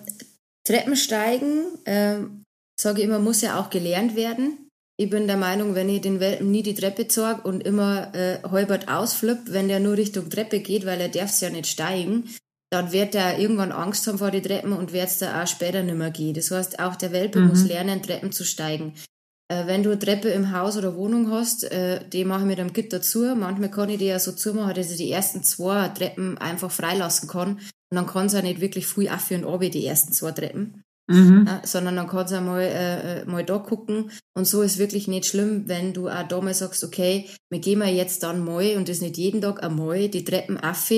[0.64, 2.42] Treppensteigen, ähm,
[2.78, 4.68] sage ich immer, muss ja auch gelernt werden.
[4.98, 8.38] Ich bin der Meinung, wenn ich den Welpen nie die Treppe zeige und immer äh,
[8.48, 12.30] halbert ausflippt, wenn der nur Richtung Treppe geht, weil er darf ja nicht steigen,
[12.70, 15.82] dann wird er irgendwann Angst haben vor die Treppen und wird es da auch später
[15.82, 16.34] nicht mehr gehen.
[16.34, 17.48] Das heißt, auch der Welpe mhm.
[17.48, 18.94] muss lernen, Treppen zu steigen.
[19.48, 22.58] Äh, wenn du eine Treppe im Haus oder Wohnung hast, äh, die mache ich mit
[22.58, 23.34] einem Gitter zu.
[23.36, 27.28] Manchmal kann ich die ja so zumachen, dass ich die ersten zwei Treppen einfach freilassen
[27.28, 27.58] kann.
[27.90, 30.82] Und dann kann es ja nicht wirklich früh auf und runter, die ersten zwei Treppen.
[31.08, 31.46] Mhm.
[31.46, 34.10] äh, sondern dann kannst du einmal äh, äh, mal da gucken.
[34.34, 37.78] Und so ist wirklich nicht schlimm, wenn du auch da mal sagst, okay, wir gehen
[37.78, 40.90] mal jetzt dann mal und das nicht jeden Tag einmal die Treppen auf.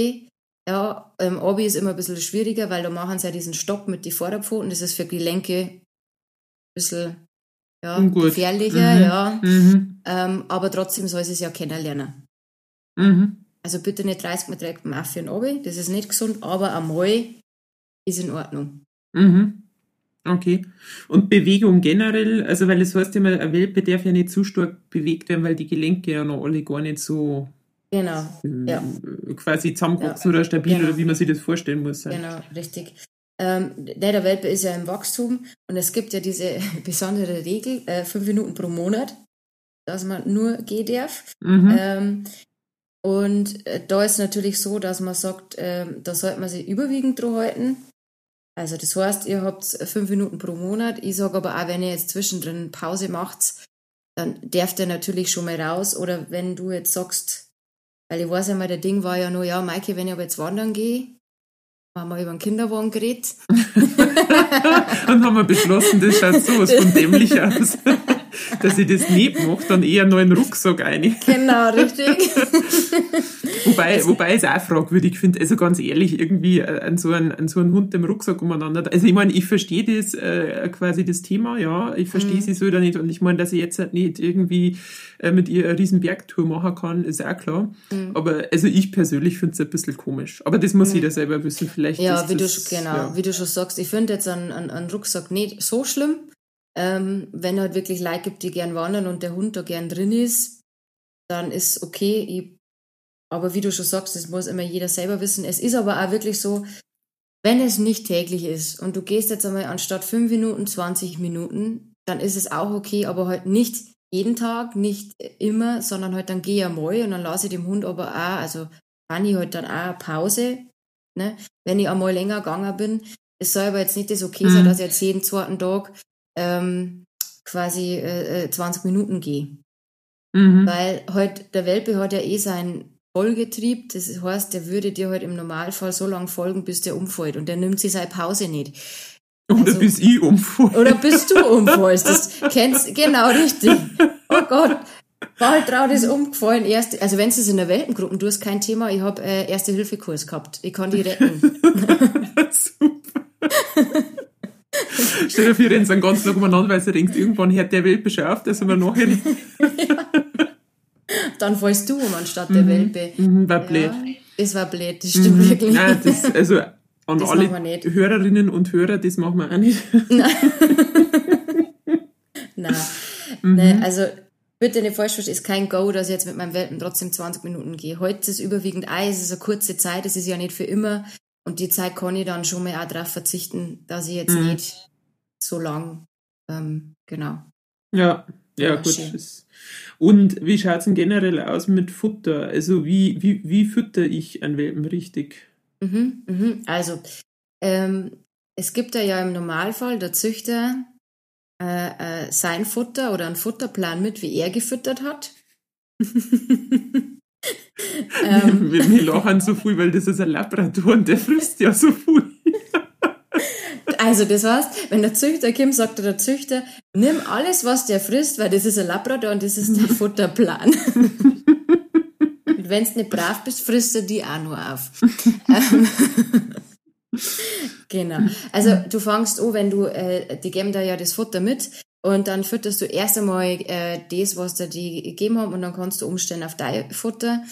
[0.69, 3.89] Ja, ähm, Abi ist immer ein bisschen schwieriger, weil da machen sie ja diesen Stopp
[3.89, 4.69] mit den Vorderpfoten.
[4.69, 5.81] Das ist für Gelenke ein
[6.75, 7.17] bisschen
[7.83, 8.25] ja, Ungut.
[8.25, 9.01] gefährlicher, mhm.
[9.01, 9.41] ja.
[9.43, 10.03] Mhm.
[10.05, 12.27] Ähm, aber trotzdem soll sie es ja kennenlernen.
[12.97, 13.45] Mhm.
[13.63, 17.25] Also bitte nicht 30 Mal beim Affe und Abi, das ist nicht gesund, aber einmal
[18.07, 18.85] ist in Ordnung.
[19.15, 19.68] Mhm.
[20.31, 20.67] Okay.
[21.09, 24.91] Und Bewegung generell, also weil es heißt immer, ein Welpe darf ja nicht zu stark
[24.91, 27.49] bewegt werden, weil die Gelenke ja noch alle gar nicht so
[27.91, 28.21] genau.
[28.45, 28.83] Äh, ja.
[29.37, 30.37] quasi zusammenwachsen ja.
[30.37, 30.89] oder stabil genau.
[30.89, 32.05] oder wie man sich das vorstellen muss.
[32.05, 32.95] Genau, richtig.
[33.41, 38.05] Ähm, der Welpe ist ja im Wachstum und es gibt ja diese besondere Regel, äh,
[38.05, 39.15] fünf Minuten pro Monat,
[39.87, 41.33] dass man nur gehen darf.
[41.41, 41.77] Mhm.
[41.79, 42.25] Ähm,
[43.05, 47.21] und äh, da ist natürlich so, dass man sagt, äh, da sollte man sich überwiegend
[47.21, 47.77] dran halten.
[48.59, 50.99] Also das heißt, ihr habt fünf Minuten pro Monat.
[51.05, 53.55] Ich sage aber auch, wenn ihr jetzt zwischendrin Pause macht,
[54.17, 55.97] dann darf ihr natürlich schon mal raus.
[55.97, 57.53] Oder wenn du jetzt sagst,
[58.11, 60.23] weil ich weiß ja mal, der Ding war ja nur, ja, Maike, wenn ich aber
[60.23, 61.07] jetzt wandern gehe,
[61.97, 63.37] haben wir über einen Kinderwagen geredet.
[63.49, 67.79] und haben wir beschlossen, das schaut sowas von dämlich aus
[68.63, 71.17] dass ich das nicht mache, dann eher noch einen Rucksack rein.
[71.27, 72.07] Genau, richtig.
[73.65, 77.33] wobei, wobei ich es auch fragwürdig finde, also ganz ehrlich, irgendwie äh, an so einen,
[77.33, 78.85] an so einen Hund im Rucksack umeinander.
[78.93, 82.41] Also ich meine, ich verstehe das äh, quasi das Thema, ja, ich verstehe mhm.
[82.41, 84.77] sie so oder nicht und ich meine, dass ich jetzt halt nicht irgendwie
[85.19, 87.73] äh, mit ihr eine riesen Bergtour machen kann, ist auch klar.
[87.91, 88.11] Mhm.
[88.15, 90.43] Aber also ich persönlich finde es ein bisschen komisch.
[90.45, 90.97] Aber das muss mhm.
[90.97, 92.01] jeder selber wissen, vielleicht.
[92.01, 93.17] Ja, wie das, du, genau, ja.
[93.17, 96.17] wie du schon sagst, ich finde jetzt einen, einen, einen Rucksack nicht so schlimm.
[96.79, 100.13] Ähm, wenn halt wirklich Leute gibt, die gern wandern und der Hund da gern drin
[100.13, 100.63] ist,
[101.29, 102.25] dann ist okay.
[102.29, 102.57] Ich,
[103.33, 105.45] aber wie du schon sagst, das muss immer jeder selber wissen.
[105.45, 106.65] Es ist aber auch wirklich so,
[107.45, 111.95] wenn es nicht täglich ist und du gehst jetzt einmal anstatt fünf Minuten 20 Minuten,
[112.07, 116.43] dann ist es auch okay, aber halt nicht jeden Tag, nicht immer, sondern halt dann
[116.43, 118.69] gehe ich einmal und dann lasse ich dem Hund aber auch, also
[119.11, 120.59] kann ich halt dann auch Pause,
[121.19, 121.37] ne?
[121.67, 123.03] wenn ich einmal länger gegangen bin.
[123.41, 124.69] Es soll aber jetzt nicht das okay sein, mhm.
[124.69, 125.93] dass ich jetzt jeden zweiten Tag
[126.39, 127.05] ähm,
[127.45, 129.59] quasi äh, 20 äh, Minuten gehe.
[130.35, 130.67] Mhm.
[130.67, 132.85] Weil halt der Welpe hat ja eh sein
[133.17, 137.37] Folgetrieb, das heißt, der würde dir halt im Normalfall so lange folgen, bis der umfällt
[137.37, 138.77] und der nimmt sich seine Pause nicht.
[139.51, 140.77] Oder also, bis ich umfall.
[140.77, 142.07] Oder bis du umfallst.
[142.07, 143.73] Das kennst genau richtig.
[144.29, 144.77] Oh Gott.
[145.39, 146.65] Waltraud ist umgefallen.
[146.65, 150.27] Erste, also wenn es in der Weltengruppe, du hast kein Thema, ich habe äh, Erste-Hilfe-Kurs
[150.27, 150.61] gehabt.
[150.63, 151.41] Ich kann die retten.
[152.51, 152.89] Super.
[155.29, 158.11] Stell dir vor, rennt einen ganzen Tag umeinander, weil sie denkt, irgendwann hört der Welpe
[158.11, 159.09] schon auf, dass wir nachher.
[161.39, 162.69] Dann fallst du um anstatt der mhm.
[162.69, 163.13] Welpe.
[163.17, 163.91] Mhm, war blöd.
[163.93, 164.05] Ja,
[164.37, 165.51] es war blöd, das stimmt mhm.
[165.51, 165.75] wirklich.
[165.75, 166.61] Nein, das, also
[167.07, 169.83] an das alle Hörerinnen und Hörer, das machen wir auch nicht.
[170.09, 170.31] Nein.
[172.57, 172.77] Nein.
[173.43, 173.55] Mhm.
[173.55, 174.03] Nein, also
[174.59, 177.45] bitte nicht falsch verstehen, ist kein Go, dass ich jetzt mit meinem Welpen trotzdem 20
[177.45, 178.01] Minuten gehe.
[178.01, 180.65] Heute ist es überwiegend Eis, es ist eine kurze Zeit, es ist ja nicht für
[180.65, 181.05] immer.
[181.45, 184.49] Und die Zeit kann ich dann schon mal auch darauf verzichten, dass ich jetzt mhm.
[184.49, 184.88] nicht
[185.43, 186.07] so lang,
[186.51, 187.43] ähm, genau.
[187.95, 188.27] Ja,
[188.59, 188.99] ja, gut.
[189.99, 192.49] Und wie schaut es denn generell aus mit Futter?
[192.49, 195.49] Also wie, wie, wie fütter ich einen Welpen richtig?
[195.81, 196.63] Mhm, mhm.
[196.67, 197.01] Also,
[197.63, 198.17] ähm,
[198.57, 200.85] es gibt ja im Normalfall der Züchter
[201.63, 205.33] äh, äh, sein Futter oder einen Futterplan mit, wie er gefüttert hat.
[206.01, 207.21] ähm,
[208.73, 211.93] wir, wir lachen so viel, weil das ist ein Labrador und der frisst ja so
[211.93, 212.38] viel.
[213.99, 216.63] Also das heißt, wenn der Züchter kommt, sagt der Züchter,
[216.95, 220.71] nimm alles, was der frisst, weil das ist ein Labrador und das ist der Futterplan.
[222.47, 224.91] und wenn du nicht brav bist, frisst er die auch nur auf.
[227.89, 228.19] genau.
[228.53, 231.71] Also du fangst an, wenn du, äh, die geben da ja das Futter mit
[232.03, 235.75] und dann fütterst du erst einmal äh, das, was dir die gegeben haben und dann
[235.75, 237.43] kannst du umstellen auf dein Futter.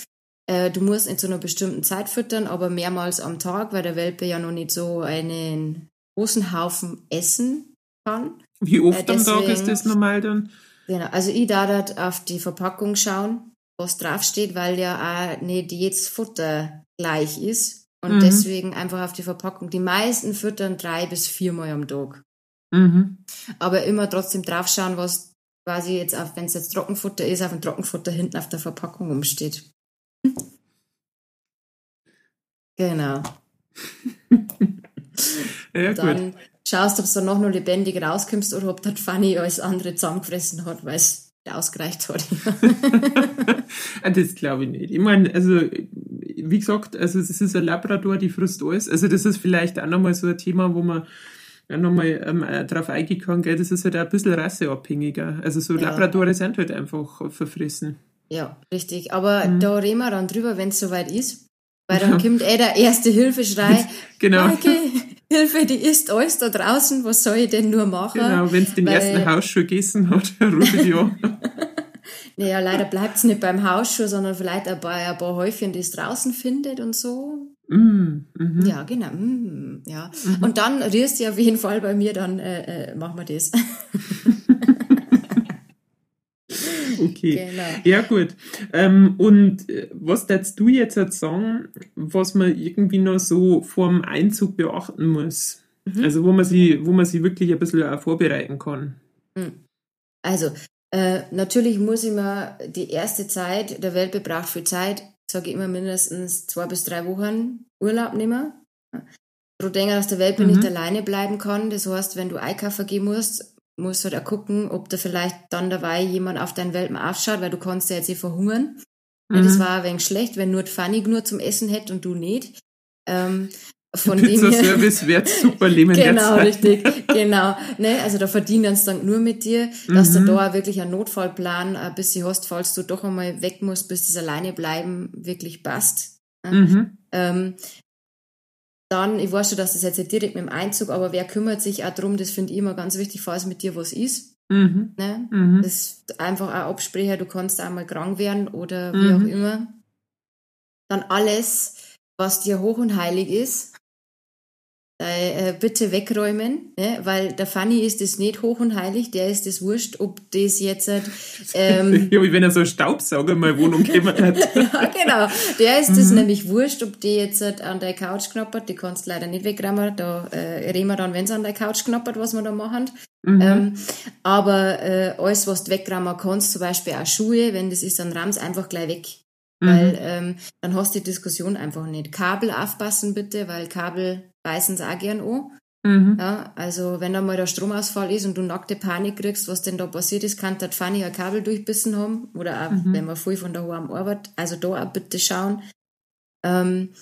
[0.49, 3.97] Äh, du musst in so einer bestimmten Zeit füttern, aber mehrmals am Tag, weil der
[3.97, 7.75] Welpe ja noch nicht so einen großen Haufen essen
[8.07, 8.43] kann.
[8.61, 10.51] Wie oft äh, am Tag ist das normal dann?
[10.87, 15.73] Genau, also ich da dort auf die Verpackung schauen, was draufsteht, weil ja auch nicht
[15.73, 17.87] jedes Futter gleich ist.
[18.05, 18.21] Und mhm.
[18.21, 19.71] deswegen einfach auf die Verpackung.
[19.71, 22.23] Die meisten füttern drei bis viermal am Tag.
[22.73, 23.19] Mhm.
[23.59, 25.33] Aber immer trotzdem draufschauen, was
[25.67, 29.71] quasi jetzt, wenn es jetzt Trockenfutter ist, auf dem Trockenfutter hinten auf der Verpackung umsteht.
[32.79, 33.23] Genau.
[35.85, 36.41] ja, dann gut.
[36.67, 40.85] schaust, ob du noch nur lebendig rauskommst oder ob das Fanny alles andere zusammengefressen hat,
[40.85, 42.25] weil es ausgereicht hat.
[44.17, 44.91] das glaube ich nicht.
[44.91, 48.89] Ich meine, also, wie gesagt, also es ist ein Labrador, die frisst alles.
[48.89, 51.07] Also das ist vielleicht auch nochmal so ein Thema, wo man
[51.69, 55.41] ja nochmal ähm, äh, drauf eingegangen, gell, das ist halt auch ein bisschen rasseabhängiger.
[55.43, 55.83] Also so ja.
[55.83, 57.97] Labradore sind halt einfach verfressen.
[58.29, 59.13] Ja, richtig.
[59.13, 59.61] Aber mhm.
[59.61, 61.47] da reden wir dann drüber, wenn es soweit ist.
[61.89, 63.87] Weil dann kommt eh der erste Hilfeschrei.
[64.19, 64.47] genau.
[64.49, 64.91] Okay,
[65.31, 68.21] Hilfe, die ist alles da draußen, was soll ich denn nur machen?
[68.21, 71.19] Genau, wenn es den Weil, ersten Hausschuh gegessen hat, rufe ich an.
[72.37, 75.81] naja, leider bleibt es nicht beim Hausschuh, sondern vielleicht ein paar, ein paar Häufchen, die
[75.81, 77.49] es draußen findet und so.
[77.69, 78.63] Mm, mhm.
[78.65, 79.11] Ja, genau.
[79.11, 80.13] Mm, ja.
[80.25, 80.45] Mhm.
[80.45, 83.51] Und dann rührst du auf jeden Fall bei mir, dann äh, äh, machen wir das.
[87.01, 87.51] okay.
[87.51, 87.81] Genau.
[87.85, 88.35] Ja, gut.
[88.73, 93.89] Ähm, und äh, was darfst du jetzt halt sagen, was man irgendwie noch so vor
[93.89, 95.63] dem Einzug beachten muss?
[95.85, 96.05] Mhm.
[96.05, 98.97] Also, wo man sie, wo man sie wirklich ein bisschen auch vorbereiten kann.
[99.37, 99.65] Mhm.
[100.23, 100.51] Also,
[100.93, 105.55] äh, natürlich muss ich mir die erste Zeit, der Welt braucht viel Zeit, sage ich
[105.55, 108.53] immer mindestens zwei bis drei Wochen Urlaub nehmen.
[109.59, 110.55] Du denkst, dass der Welpe mhm.
[110.55, 111.71] nicht alleine bleiben kann.
[111.71, 115.37] Das heißt, wenn du einkaufen gehen musst, musst du halt auch gucken, ob da vielleicht
[115.51, 118.81] dann dabei jemand auf deinen Welpen aufschaut, weil du kannst ja jetzt eh verhungern.
[119.29, 119.45] Mhm.
[119.45, 122.59] Das war ein wenig schlecht, wenn nur Fanny nur zum Essen hätte und du nicht.
[123.09, 123.49] Ähm,
[123.95, 127.57] von Pizza Service wird super leben Genau, richtig, genau.
[127.79, 130.27] Ne, also da verdienen sie dann nur mit dir, dass mhm.
[130.27, 134.07] du da wirklich einen Notfallplan ein bisschen hast, falls du doch einmal weg musst, bis
[134.07, 136.21] das alleine bleiben wirklich passt.
[136.45, 136.99] Mhm.
[137.13, 137.55] Ähm,
[138.89, 141.61] dann, ich weiß schon, dass das jetzt nicht direkt mit dem Einzug, aber wer kümmert
[141.61, 144.37] sich auch darum, das finde ich immer ganz wichtig, falls mit dir was ist.
[144.49, 144.95] Mhm.
[144.97, 145.29] Ne?
[145.31, 145.63] Mhm.
[145.63, 149.29] Das einfach auch absprechen, du kannst auch mal krank werden oder wie auch mhm.
[149.29, 149.67] immer.
[150.89, 153.76] Dann alles, was dir hoch und heilig ist,
[154.99, 157.01] äh, bitte wegräumen, ne?
[157.05, 160.59] weil der Fanny ist es nicht hoch und heilig, der ist es wurscht, ob das
[160.59, 160.91] jetzt
[161.53, 164.39] ähm, ja, wie wenn er so einen Staubsauger in meine Wohnung gekommen hat.
[164.55, 165.29] ja, genau.
[165.59, 166.17] Der ist es mhm.
[166.17, 169.95] nämlich wurscht, ob die jetzt an der Couch knappert, die kannst du leider nicht wegräumen,
[169.97, 172.91] da äh, reden wir dann, wenn es an der Couch knappert, was wir da machen.
[173.23, 173.41] Mhm.
[173.43, 173.75] Ähm,
[174.23, 178.13] aber äh, alles, was du wegräumen kannst, zum Beispiel auch Schuhe, wenn das ist, dann
[178.13, 179.07] rahm's einfach gleich weg.
[179.61, 179.67] Mhm.
[179.67, 182.13] Weil ähm, dann hast du die Diskussion einfach nicht.
[182.13, 185.51] Kabel aufpassen bitte, weil Kabel beißen sie auch gern an.
[185.85, 186.17] Mhm.
[186.21, 189.77] Ja, also wenn da mal der Stromausfall ist und du nackte Panik kriegst, was denn
[189.77, 192.29] da passiert ist, kann der Fanny ein Kabel durchbissen haben.
[192.35, 192.93] Oder auch, mhm.
[192.93, 194.33] wenn man viel von daheim arbeitet.
[194.37, 195.63] Also da auch bitte schauen.
[196.45, 196.95] Ähm,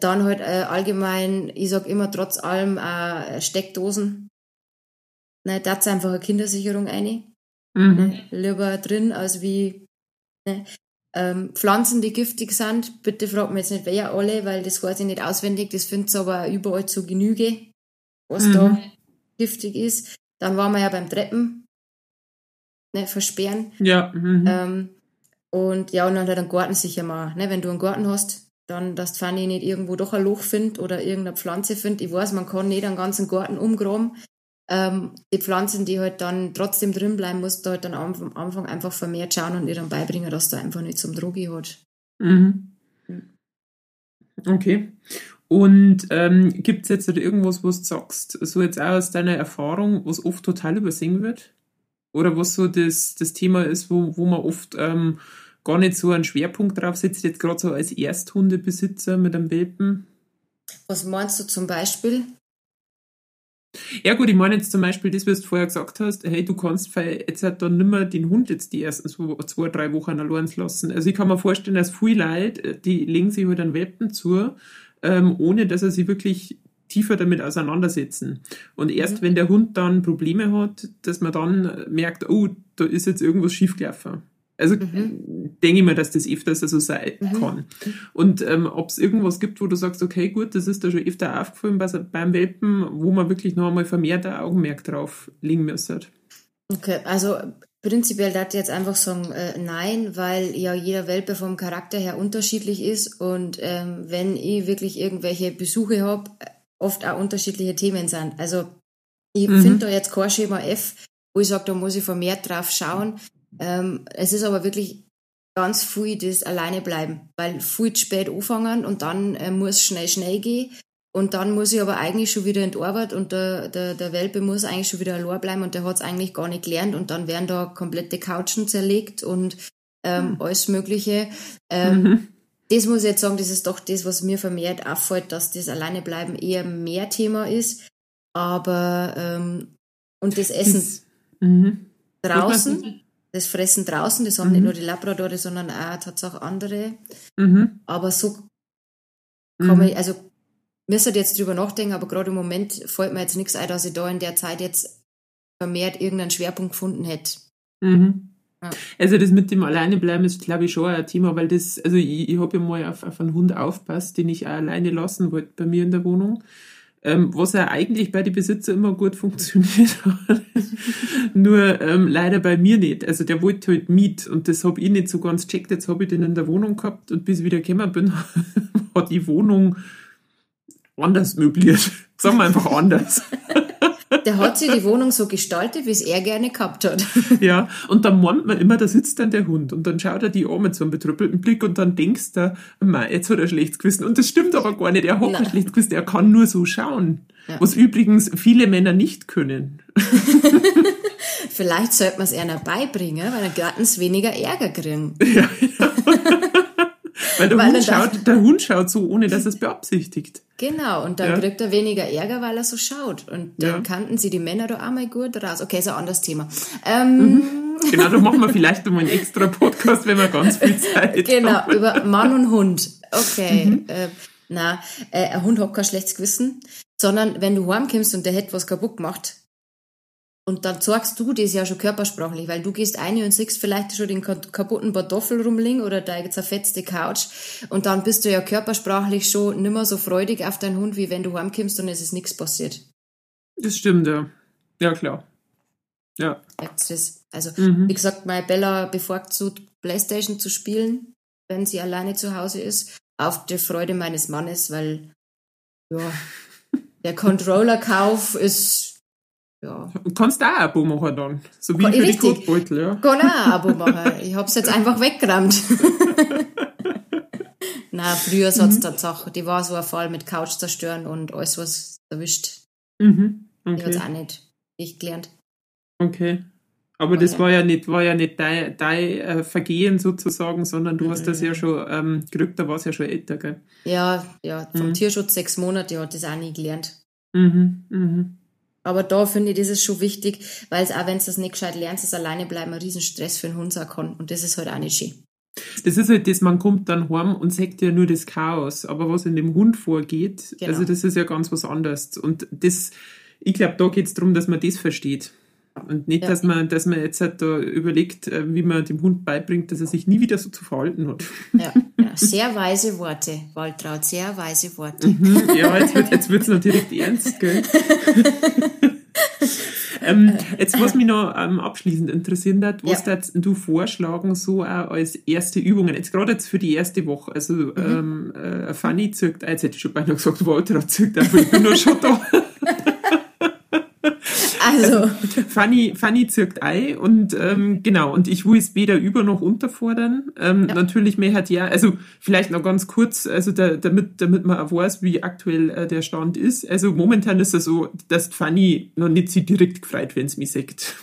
[0.00, 4.28] dann halt äh, allgemein, ich sag immer trotz allem äh, Steckdosen.
[5.46, 7.24] Ne, da ist einfach eine Kindersicherung eine.
[7.76, 7.96] Mhm.
[7.96, 9.84] Ne, lieber drin als wie.
[10.48, 10.64] Ne.
[11.16, 15.00] Ähm, Pflanzen, die giftig sind, bitte fragt mir jetzt nicht, wer alle, weil das weiß
[15.00, 17.68] ich nicht auswendig, das findet aber überall zu Genüge,
[18.28, 18.52] was mhm.
[18.52, 18.78] da
[19.38, 20.16] giftig ist.
[20.40, 21.66] Dann waren wir ja beim Treppen,
[22.94, 23.72] ne, versperren.
[23.78, 24.12] Ja.
[24.12, 24.44] Mhm.
[24.46, 24.88] Ähm,
[25.50, 27.34] und ja, und dann halt einen Garten sicher mal.
[27.36, 30.80] Ne, wenn du einen Garten hast, dann, dass Fanny nicht irgendwo doch ein Loch findet
[30.80, 32.00] oder irgendeine Pflanze findet.
[32.00, 34.16] Ich weiß, man kann nicht einen ganzen Garten umgraben,
[34.68, 38.66] ähm, die Pflanzen, die halt dann trotzdem drin bleiben, musst du halt dann am Anfang
[38.66, 41.78] einfach vermehrt schauen und ihr dann beibringen, dass du einfach nicht zum Drogi hat.
[42.18, 42.72] Mhm.
[44.46, 44.92] Okay.
[45.48, 49.36] Und ähm, gibt es jetzt halt irgendwas, was du sagst, so jetzt auch aus deiner
[49.36, 51.54] Erfahrung, was oft total übersehen wird?
[52.12, 55.18] Oder was so das, das Thema ist, wo, wo man oft ähm,
[55.64, 60.06] gar nicht so einen Schwerpunkt drauf setzt, jetzt gerade so als Ersthundebesitzer mit einem Welpen?
[60.86, 62.24] Was meinst du zum Beispiel?
[64.02, 66.54] Ja gut, ich meine jetzt zum Beispiel das, was du vorher gesagt hast, hey, du
[66.54, 70.20] kannst jetzt halt dann nicht mehr den Hund jetzt die ersten zwei, zwei drei Wochen
[70.20, 70.92] allein lassen.
[70.92, 74.50] Also ich kann mir vorstellen, dass viele Leute, die legen sich halt einen Welpen zu,
[75.02, 76.58] ähm, ohne dass er sie wirklich
[76.88, 78.40] tiefer damit auseinandersetzen.
[78.76, 79.26] Und erst mhm.
[79.26, 83.52] wenn der Hund dann Probleme hat, dass man dann merkt, oh, da ist jetzt irgendwas
[83.52, 84.22] schiefgelaufen.
[84.56, 85.56] Also mhm.
[85.62, 87.40] denke ich mir, dass das öfters so sein mhm.
[87.40, 87.64] kann.
[88.12, 91.06] Und ähm, ob es irgendwas gibt, wo du sagst, okay, gut, das ist da schon
[91.06, 95.64] öfter aufgefallen bei, beim Welpen, wo man wirklich noch einmal vermehrt ein Augenmerk drauf legen
[95.64, 96.00] müsste.
[96.72, 97.36] Okay, also
[97.82, 102.16] prinzipiell darf ich jetzt einfach sagen, äh, nein, weil ja jeder Welpe vom Charakter her
[102.16, 106.30] unterschiedlich ist und ähm, wenn ich wirklich irgendwelche Besuche habe,
[106.78, 108.38] oft auch unterschiedliche Themen sind.
[108.38, 108.66] Also
[109.34, 109.62] ich mhm.
[109.62, 110.94] finde da jetzt kein Schema F,
[111.34, 113.18] wo ich sage, da muss ich vermehrt drauf schauen.
[113.58, 115.04] Ähm, es ist aber wirklich
[115.54, 120.08] ganz viel das alleine bleiben, weil viel zu spät anfangen und dann äh, muss schnell,
[120.08, 120.70] schnell gehen.
[121.16, 124.12] Und dann muss ich aber eigentlich schon wieder in die Arbeit und der, der, der
[124.12, 126.96] Welpe muss eigentlich schon wieder allein bleiben und der hat es eigentlich gar nicht gelernt
[126.96, 129.56] und dann werden da komplette Couchen zerlegt und
[130.02, 130.42] ähm, mhm.
[130.42, 131.28] alles Mögliche.
[131.70, 132.28] Ähm, mhm.
[132.68, 135.68] Das muss ich jetzt sagen, das ist doch das, was mir vermehrt auffällt, dass das
[135.68, 137.86] alleine bleiben eher mehr Thema ist.
[138.32, 139.76] Aber ähm,
[140.20, 141.02] und das Essen das,
[141.38, 141.86] mhm.
[142.22, 143.03] draußen
[143.34, 144.52] das Fressen draußen, das haben mhm.
[144.52, 146.94] nicht nur die Labradore, sondern auch tatsächlich andere.
[147.36, 147.80] Mhm.
[147.84, 148.48] Aber so
[149.58, 149.96] kann man, mhm.
[149.96, 150.14] also
[150.88, 153.92] müsste jetzt drüber nachdenken, aber gerade im Moment fällt mir jetzt nichts ein, dass ich
[153.92, 155.02] da in der Zeit jetzt
[155.60, 157.40] vermehrt irgendeinen Schwerpunkt gefunden hätte.
[157.80, 158.30] Mhm.
[158.98, 162.28] Also das mit dem Alleinebleiben ist, glaube ich, schon ein Thema, weil das, also ich,
[162.28, 165.52] ich habe ja mal auf, auf einen Hund aufpasst, den ich auch alleine lassen wollte
[165.56, 166.44] bei mir in der Wohnung.
[167.06, 170.42] Ähm, was ja eigentlich bei den Besitzer immer gut funktioniert hat.
[171.34, 173.06] Nur ähm, leider bei mir nicht.
[173.06, 175.70] Also der wollte halt mit und das habe ich nicht so ganz checkt.
[175.70, 178.12] Jetzt habe ich den in der Wohnung gehabt und bis ich wieder gekommen bin,
[178.94, 179.76] hat die Wohnung
[180.96, 181.90] anders möbliert.
[182.16, 183.22] Sagen wir einfach anders.
[184.24, 187.04] Der hat sich die Wohnung so gestaltet, wie es er gerne gehabt hat.
[187.40, 190.28] Ja, und dann meint man immer, da sitzt dann der Hund und dann schaut er
[190.28, 192.54] die an mit so einem betrüppelten Blick und dann denkst du,
[193.10, 194.04] jetzt hat er ein schlechtes Gewissen.
[194.04, 196.64] Und das stimmt aber gar nicht, er hat ein schlechtes Gewissen, er kann nur so
[196.64, 197.20] schauen.
[197.48, 197.60] Ja.
[197.60, 199.82] Was übrigens viele Männer nicht können.
[201.50, 205.14] Vielleicht sollte man es eher beibringen, weil dann garten es weniger Ärger kriegen.
[205.24, 205.90] Ja, ja.
[207.38, 210.42] Weil der, weil Hund schaut, der Hund schaut so, ohne dass er es beabsichtigt.
[210.56, 211.38] Genau, und dann ja.
[211.38, 213.28] kriegt er weniger Ärger, weil er so schaut.
[213.28, 213.80] Und dann ja.
[213.80, 215.60] kannten sie die Männer da einmal gut raus.
[215.60, 216.48] Okay, ist ein anderes Thema.
[216.86, 217.80] Ähm, mhm.
[217.90, 221.50] Genau, da machen wir vielleicht mal einen extra Podcast, wenn wir ganz viel Zeit genau,
[221.50, 221.72] haben.
[221.72, 222.90] Genau, über Mann und Hund.
[223.10, 223.66] Okay.
[223.66, 223.84] Mhm.
[223.88, 224.08] Äh,
[224.48, 226.60] na, äh, ein Hund hat kein schlechtes Gewissen,
[226.96, 229.34] sondern wenn du heimkommst und der hätte was kaputt gemacht,
[230.46, 233.96] und dann zeigst du das ja schon körpersprachlich, weil du gehst ein und siehst vielleicht
[233.96, 237.26] schon den kaputten Kartoffel rumliegen oder deine zerfetzte Couch
[237.70, 241.22] und dann bist du ja körpersprachlich schon nimmer so freudig auf deinen Hund, wie wenn
[241.22, 242.80] du heimkommst und es ist nichts passiert.
[243.56, 244.28] Das stimmt, ja.
[244.80, 245.24] Ja, klar.
[246.18, 246.42] Ja.
[247.30, 247.88] Also, mhm.
[247.88, 251.14] wie gesagt, meine Bella bevorzugt Playstation zu spielen,
[251.48, 255.10] wenn sie alleine zu Hause ist, auf die Freude meines Mannes, weil,
[255.90, 256.12] ja,
[257.04, 258.93] der Controller-Kauf ist
[259.64, 259.90] ja.
[260.04, 261.40] Du kannst auch ein Abo machen dann.
[261.58, 262.94] So wie für die Kotbeutel, ja.
[262.96, 264.12] Kann auch ein Abo machen.
[264.22, 265.62] Ich hab's jetzt einfach weggerammt.
[267.90, 268.60] Nein, früher mhm.
[268.60, 272.62] hat's Tatsache, die war so ein Fall mit Couch zerstören und alles, was erwischt.
[273.00, 273.46] Mhm.
[273.64, 273.76] Okay.
[273.78, 274.42] Ich hab's auch nicht,
[274.78, 275.30] nicht gelernt.
[275.98, 276.44] Okay.
[276.98, 281.06] Aber das war ja nicht, war ja nicht dein, dein äh, Vergehen sozusagen, sondern du
[281.06, 281.10] mhm.
[281.10, 283.60] hast das ja schon ähm, gerückt, da war es ja schon älter, gell?
[283.84, 284.94] Ja, ja, vom mhm.
[284.94, 287.00] Tierschutz sechs Monate hat das auch nie gelernt.
[287.34, 288.38] Mhm, mhm.
[288.84, 291.52] Aber da finde ich, das ist schon wichtig, weil es auch, wenn du das nicht
[291.52, 294.14] gescheit lernst, das alleine bleiben ein Riesenstress für den Hund sein kann.
[294.14, 295.24] Und das ist halt auch nicht schön.
[295.84, 298.84] Das ist halt das, man kommt dann heim und sagt ja nur das Chaos.
[298.84, 300.72] Aber was in dem Hund vorgeht, genau.
[300.72, 302.16] also das ist ja ganz was anderes.
[302.18, 302.90] Und das,
[303.40, 305.32] ich glaube, da geht es darum, dass man das versteht.
[305.74, 306.30] Und nicht, ja.
[306.30, 309.80] dass man, dass man jetzt halt da überlegt, äh, wie man dem Hund beibringt, dass
[309.80, 311.24] er sich nie wieder so zu verhalten hat.
[311.52, 312.10] Ja, ja.
[312.14, 315.08] sehr weise Worte, Waltraud, sehr weise Worte.
[315.08, 317.62] Mhm, ja, jetzt wird jetzt wird's noch direkt ernst, gell?
[320.02, 323.18] ähm, jetzt, was mich noch ähm, abschließend interessieren hat, was ja.
[323.34, 327.52] du vorschlagen, so auch als erste Übungen, jetzt gerade jetzt für die erste Woche, also
[327.52, 327.72] mhm.
[327.76, 331.64] ähm, äh, Fanny zirkt, jetzt hätte ich schon beinahe gesagt, Waltraud zirkt, aber ich bin
[331.64, 332.20] nur schon da.
[334.64, 335.08] Also.
[335.48, 340.30] Fanny, Fanny zirkt Ei und ähm, genau, und ich will es weder über noch unterfordern.
[340.38, 340.74] Ähm, ja.
[340.74, 344.72] Natürlich mehr hat ja, also vielleicht noch ganz kurz, also da, damit, damit man auch
[344.72, 346.68] weiß, wie aktuell äh, der Stand ist.
[346.70, 350.52] Also momentan ist es so, dass Fanny noch nicht sie direkt gefreut, wenn es mich
[350.52, 350.96] sagt.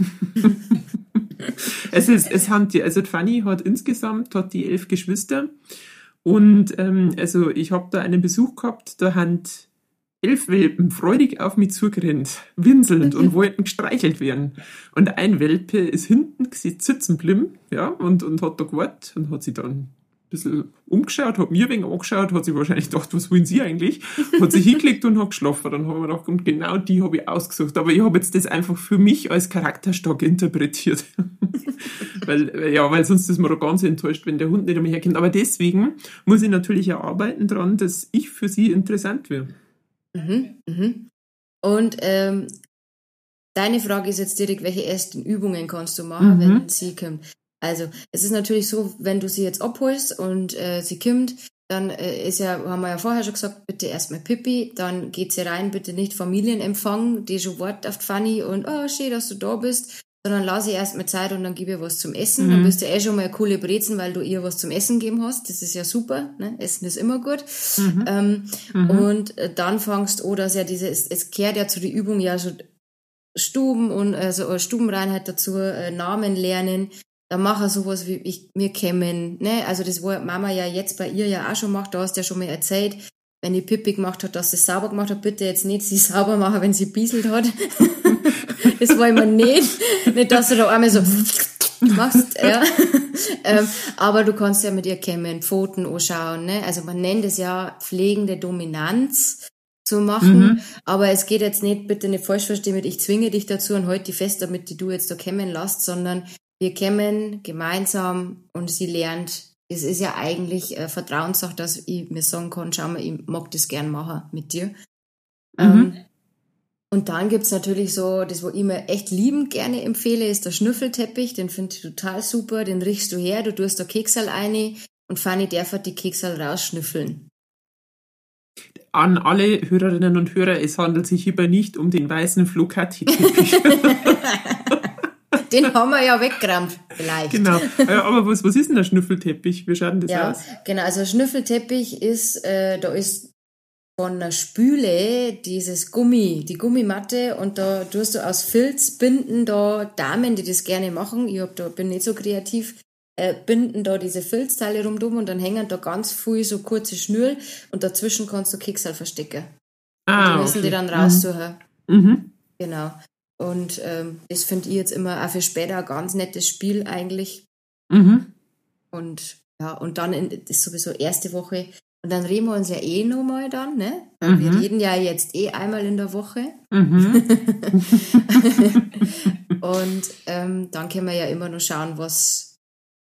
[1.91, 5.49] es ist, es haben die, also Fanny hat insgesamt hat die elf Geschwister
[6.23, 9.43] und ähm, also ich habe da einen Besuch gehabt, da haben
[10.21, 14.53] elf Welpen freudig auf mich zugerannt, winselnd und wollten gestreichelt werden.
[14.95, 19.43] Und ein Welpe ist hinten sitzen geblieben, ja, und, und hat da gewartet und hat
[19.43, 19.89] sich dann ein
[20.29, 24.01] bisschen umgeschaut, hat mir wegen angeschaut, hat sich wahrscheinlich gedacht, was wollen Sie eigentlich?
[24.39, 25.71] Hat sich hingelegt und hat geschlafen.
[25.71, 27.77] Dann haben wir gedacht, und genau die habe ich ausgesucht.
[27.77, 31.03] Aber ich habe jetzt das einfach für mich als charakterstark interpretiert.
[32.25, 35.17] weil, ja, weil sonst ist man doch ganz enttäuscht, wenn der Hund nicht einmal herkommt.
[35.17, 35.93] Aber deswegen
[36.25, 39.47] muss ich natürlich arbeiten dran, dass ich für sie interessant werde.
[40.15, 41.09] Mhm, mhm.
[41.63, 42.47] Und ähm,
[43.55, 46.39] deine Frage ist jetzt direkt, welche ersten Übungen kannst du machen, mhm.
[46.39, 47.31] wenn sie kommt?
[47.63, 51.35] Also, es ist natürlich so, wenn du sie jetzt abholst und äh, sie kommt,
[51.69, 55.31] dann äh, ist ja, haben wir ja vorher schon gesagt, bitte erstmal Pippi, dann geht
[55.31, 59.35] sie rein, bitte nicht Familienempfang, die schon wartet auf Fanny und oh, schön, dass du
[59.35, 62.47] da bist sondern lass ihr erstmal Zeit und dann gib ihr was zum Essen.
[62.47, 62.51] Mhm.
[62.51, 64.99] Dann bist du eh schon mal eine coole Brezen, weil du ihr was zum Essen
[64.99, 65.49] geben hast.
[65.49, 66.33] Das ist ja super.
[66.37, 66.55] Ne?
[66.59, 67.43] Essen ist immer gut.
[67.77, 68.05] Mhm.
[68.07, 68.89] Ähm, mhm.
[68.91, 72.19] Und äh, dann fangst du, dass ja diese, es, es kehrt ja zu der Übung
[72.19, 72.57] ja schon
[73.35, 76.91] Stuben und also Stubenreinheit dazu, äh, Namen lernen.
[77.29, 79.37] Dann mach er sowas wie ich mir kämmen.
[79.39, 79.65] Ne?
[79.65, 81.93] Also das war Mama ja jetzt bei ihr ja auch schon macht.
[81.93, 82.97] Du hast ja schon mal erzählt,
[83.41, 86.37] wenn die Pippi gemacht hat, dass sie sauber gemacht hat, bitte jetzt nicht sie sauber
[86.37, 87.45] machen, wenn sie bieselt hat.
[88.79, 89.69] das wollen wir nicht.
[90.13, 91.01] Nicht, dass du da einmal so
[91.79, 92.63] machst, ja.
[93.43, 93.67] ähm,
[93.97, 96.63] aber du kannst ja mit ihr kämmen, Pfoten anschauen, ne?
[96.65, 99.47] Also man nennt es ja pflegende Dominanz.
[99.83, 100.39] zu machen.
[100.39, 100.61] Mhm.
[100.85, 103.87] Aber es geht jetzt nicht, bitte nicht falsch verstehen mit, ich zwinge dich dazu und
[103.87, 106.23] halte die fest, damit die du jetzt da kämmen lässt, sondern
[106.61, 109.50] wir kämmen gemeinsam und sie lernt.
[109.71, 113.49] Es ist ja eigentlich äh, Vertrauenssache, dass ich mir sagen kann, schau mal, ich mag
[113.51, 114.67] das gern machen mit dir.
[114.67, 114.73] Mhm.
[115.59, 116.05] Ähm,
[116.93, 120.51] und dann gibt's natürlich so, das, wo ich mir echt liebend gerne empfehle, ist der
[120.51, 121.35] Schnüffelteppich.
[121.35, 122.65] Den finde ich total super.
[122.65, 124.75] Den riechst du her, du tust da Keksal rein
[125.09, 127.29] und Fanny darf halt die Keksal rausschnüffeln.
[128.91, 133.55] An alle Hörerinnen und Hörer, es handelt sich hierbei nicht um den weißen Flocati-Teppich.
[135.51, 137.31] den haben wir ja weggerammt, vielleicht.
[137.31, 137.59] Genau.
[137.87, 139.67] Aber was, was ist denn der Schnüffelteppich?
[139.67, 140.37] Wie schaut denn das ja, aus?
[140.65, 143.31] Genau, also Schnüffelteppich ist, äh, da ist
[143.99, 149.85] von der Spüle dieses Gummi, die Gummimatte und da tust du aus Filz binden da
[149.85, 151.27] Damen, die das gerne machen.
[151.27, 152.81] Ich hab da, bin nicht so kreativ,
[153.15, 157.37] äh, binden da diese Filzteile rumdum und dann hängen da ganz viel so kurze Schnüre
[157.71, 159.43] und dazwischen kannst du Keksal verstecken.
[160.07, 160.67] Ah, und die müssen okay.
[160.67, 161.55] die dann raussuchen.
[161.87, 161.95] Mhm.
[161.97, 162.31] mhm.
[162.57, 162.91] Genau.
[163.41, 167.47] Und ähm, das finde ich jetzt immer auch für später ein ganz nettes Spiel eigentlich.
[167.91, 168.27] Mhm.
[168.91, 171.67] Und ja, und dann in, das ist sowieso erste Woche
[172.03, 173.93] und dann reden wir uns ja eh nochmal dann, ne?
[174.21, 174.39] Mhm.
[174.39, 176.45] Wir reden ja jetzt eh einmal in der Woche.
[176.71, 177.27] Mhm.
[179.61, 182.59] und ähm, dann können wir ja immer noch schauen, was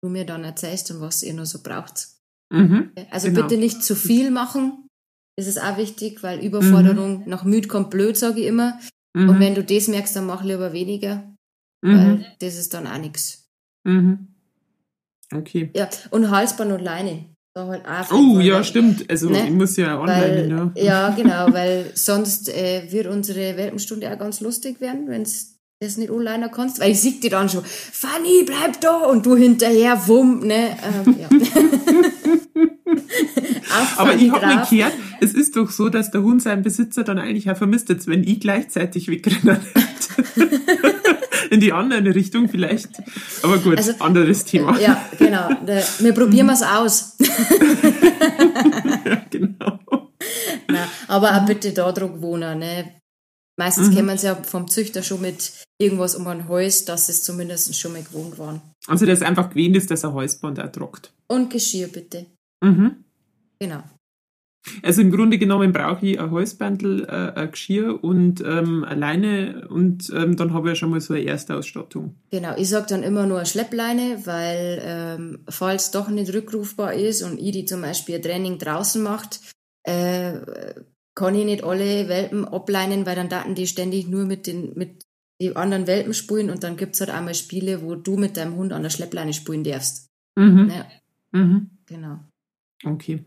[0.02, 2.08] du mir dann erzählst und was ihr noch so braucht.
[2.50, 2.92] Mhm.
[3.10, 3.42] Also genau.
[3.42, 4.88] bitte nicht zu viel machen.
[5.36, 7.28] Das ist auch wichtig, weil Überforderung mhm.
[7.28, 8.78] nach müd kommt blöd, sage ich immer.
[9.16, 9.40] Und mhm.
[9.40, 11.34] wenn du das merkst, dann mach lieber weniger,
[11.82, 11.98] mhm.
[11.98, 13.48] weil das ist dann auch nichts.
[15.34, 15.70] Okay.
[15.74, 17.26] Ja, und Halsband und Leine
[17.66, 19.08] halt Oh, ja, stimmt.
[19.10, 19.46] Also ne?
[19.46, 20.82] ich muss ja online, weil, ja.
[20.82, 25.96] Ja, genau, weil sonst äh, wird unsere Welpenstunde auch ganz lustig werden, wenn es das
[25.96, 30.08] nicht online kannst, weil ich sieg dir dann schon, Fanny, bleib da und du hinterher,
[30.08, 30.76] wumm, ne?
[30.82, 31.28] Ähm, ja.
[33.96, 37.18] Aber ich habe mir gehört, es ist doch so, dass der Hund seinen Besitzer dann
[37.18, 39.60] eigentlich auch vermisst, jetzt wenn ich gleichzeitig wegrennen
[41.50, 42.90] in die andere Richtung vielleicht.
[43.42, 44.78] Aber gut, also, anderes Thema.
[44.78, 45.50] Ja, genau.
[45.98, 47.16] Wir probieren es aus.
[49.04, 49.78] ja, genau.
[50.68, 52.58] Nein, aber auch bitte da drauf wohnen.
[52.58, 53.00] Ne?
[53.58, 53.94] Meistens mhm.
[53.94, 57.92] kennen sie ja vom Züchter schon mit irgendwas um ein Hals, dass es zumindest schon
[57.92, 58.60] mal gewohnt waren.
[58.86, 61.12] Also, dass einfach gewähnt ist, dass er Halsband auch trockt.
[61.28, 62.26] Und Geschirr bitte.
[62.62, 63.04] Mhm.
[63.60, 63.82] Genau.
[64.82, 70.10] Also im Grunde genommen brauche ich ein Halsbandel, äh, ein Geschirr und ähm, alleine und
[70.14, 72.16] ähm, dann habe ich ja schon mal so eine Erstausstattung.
[72.30, 77.22] Genau, ich sage dann immer nur eine Schleppleine, weil ähm, falls doch nicht rückrufbar ist
[77.22, 79.40] und ich die zum Beispiel ein Training draußen macht,
[79.84, 80.40] äh,
[81.14, 85.04] kann ich nicht alle Welpen ableinen, weil dann daten die ständig nur mit den mit
[85.40, 88.56] die anderen Welpen spulen und dann gibt es halt einmal Spiele, wo du mit deinem
[88.56, 90.08] Hund an der Schleppleine spulen darfst.
[90.36, 90.70] Mhm.
[90.70, 90.86] Ja.
[91.32, 91.70] Mhm.
[91.86, 92.18] Genau.
[92.84, 93.24] Okay.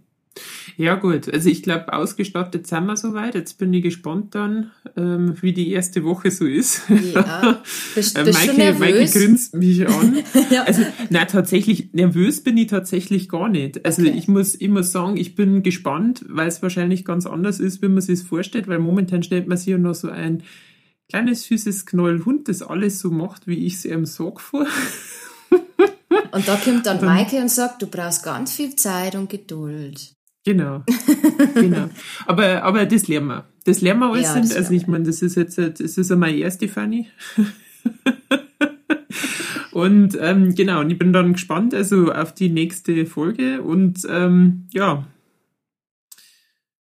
[0.77, 3.35] Ja gut, also ich glaube, ausgestattet sind wir soweit.
[3.35, 6.83] Jetzt bin ich gespannt dann, ähm, wie die erste Woche so ist.
[7.13, 7.61] Ja,
[7.93, 10.17] bist, äh, bist Maike, Maike grinst mich an.
[10.49, 10.63] ja.
[10.63, 13.85] Also na tatsächlich, nervös bin ich tatsächlich gar nicht.
[13.85, 14.13] Also okay.
[14.17, 18.01] ich muss immer sagen, ich bin gespannt, weil es wahrscheinlich ganz anders ist, wie man
[18.01, 20.43] sich es vorstellt, weil momentan stellt man sich ja noch so ein
[21.09, 24.65] kleines, süßes Knollhund, das alles so macht, wie ich es ihm sage vor.
[26.31, 30.13] Und da kommt dann Maike und sagt, du brauchst ganz viel Zeit und Geduld.
[30.43, 30.83] Genau.
[31.53, 31.89] genau.
[32.25, 33.45] Aber, aber das lernen wir.
[33.65, 34.23] Das lernen wir alles.
[34.23, 34.55] Ja, sind.
[34.55, 37.07] Also ich meine, das ist jetzt, das ist meine erste Fanny.
[39.71, 44.67] und ähm, genau, und ich bin dann gespannt also auf die nächste Folge und ähm,
[44.71, 45.05] ja.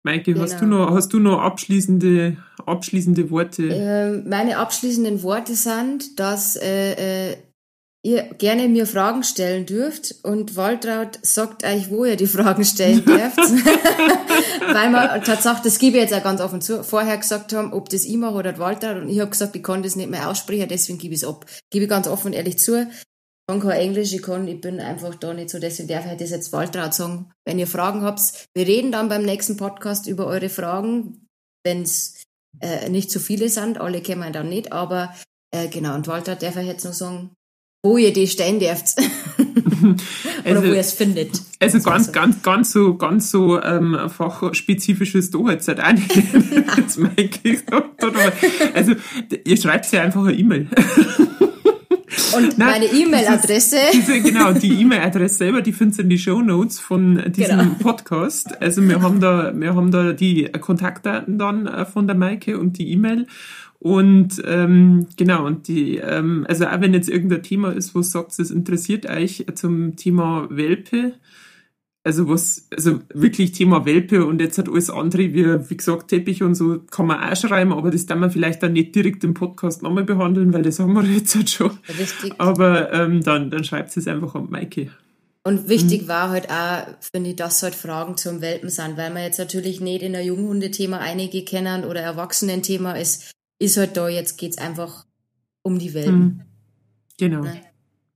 [0.05, 0.45] Maike, genau.
[0.45, 2.37] hast du noch, hast du noch abschließende,
[2.67, 3.69] abschließende Worte?
[3.69, 7.37] Ähm, meine abschließenden Worte sind, dass äh, äh,
[8.05, 13.05] ihr gerne mir Fragen stellen dürft und Waltraud sagt euch, wo ihr die Fragen stellen
[13.05, 13.39] dürft.
[14.73, 17.89] Weil man tatsächlich, das gebe ich jetzt auch ganz offen zu, vorher gesagt haben, ob
[17.89, 20.69] das ich mache oder Waltraud und ich habe gesagt, ich kann das nicht mehr aussprechen,
[20.69, 21.47] deswegen gebe ich es ab.
[21.71, 22.83] Gebe ich ganz offen und ehrlich zu.
[22.83, 26.19] Ich kann kein Englisch, ich kann, ich bin einfach da nicht so, deswegen darf ich
[26.19, 27.31] das jetzt Waltraud sagen.
[27.45, 31.27] Wenn ihr Fragen habt, wir reden dann beim nächsten Podcast über eure Fragen,
[31.65, 32.23] wenn es
[32.61, 35.15] äh, nicht zu viele sind, alle kennen wir dann nicht, aber
[35.55, 37.35] äh, genau, und Waltraud darf ich jetzt noch sagen,
[37.83, 38.97] wo ihr die stellen dürft.
[40.45, 41.43] Oder also, wo ihr es findet.
[41.61, 42.13] Also ganz, so.
[42.13, 46.17] ganz, ganz so, ganz so ähm, fachspezifisches da jetzt halt auch nicht.
[46.77, 46.99] jetzt
[47.43, 48.33] gesagt, oder?
[48.75, 48.93] Also
[49.45, 50.69] ihr schreibt ja einfach eine E-Mail.
[52.37, 53.77] Und Nein, meine E-Mail-Adresse.
[54.23, 57.75] Genau, die E-Mail-Adresse selber, die findest du in die Show Notes von diesem genau.
[57.81, 58.61] Podcast.
[58.61, 62.79] Also wir haben da, wir haben da die Kontaktdaten dann äh, von der Maike und
[62.79, 63.27] die E-Mail.
[63.83, 68.39] Und ähm, genau, und die, ähm, also auch wenn jetzt irgendein Thema ist, wo sagt,
[68.39, 71.15] es interessiert euch zum Thema Welpe,
[72.05, 76.45] also was, also wirklich Thema Welpe und jetzt hat alles andere, wie, wie gesagt, Teppich
[76.45, 79.35] und so, kann man auch schreiben, aber das kann man vielleicht dann nicht direkt im
[79.35, 81.73] Podcast nochmal behandeln, weil das haben wir jetzt halt schon.
[81.89, 82.35] Richtig.
[82.39, 84.93] Aber ähm, dann, dann schreibt es einfach an Maike.
[85.43, 86.09] Und wichtig mhm.
[86.09, 89.81] war halt auch, finde ich, dass halt Fragen zum Welpen sind, weil man jetzt natürlich
[89.81, 93.32] nicht in ein Junghundethema einige kennen oder Erwachsenenthema ist,
[93.63, 95.07] ist halt da, jetzt geht es einfach
[95.63, 96.19] um die Welpen.
[96.19, 96.41] Mhm.
[97.19, 97.43] Genau.
[97.43, 97.61] Ne?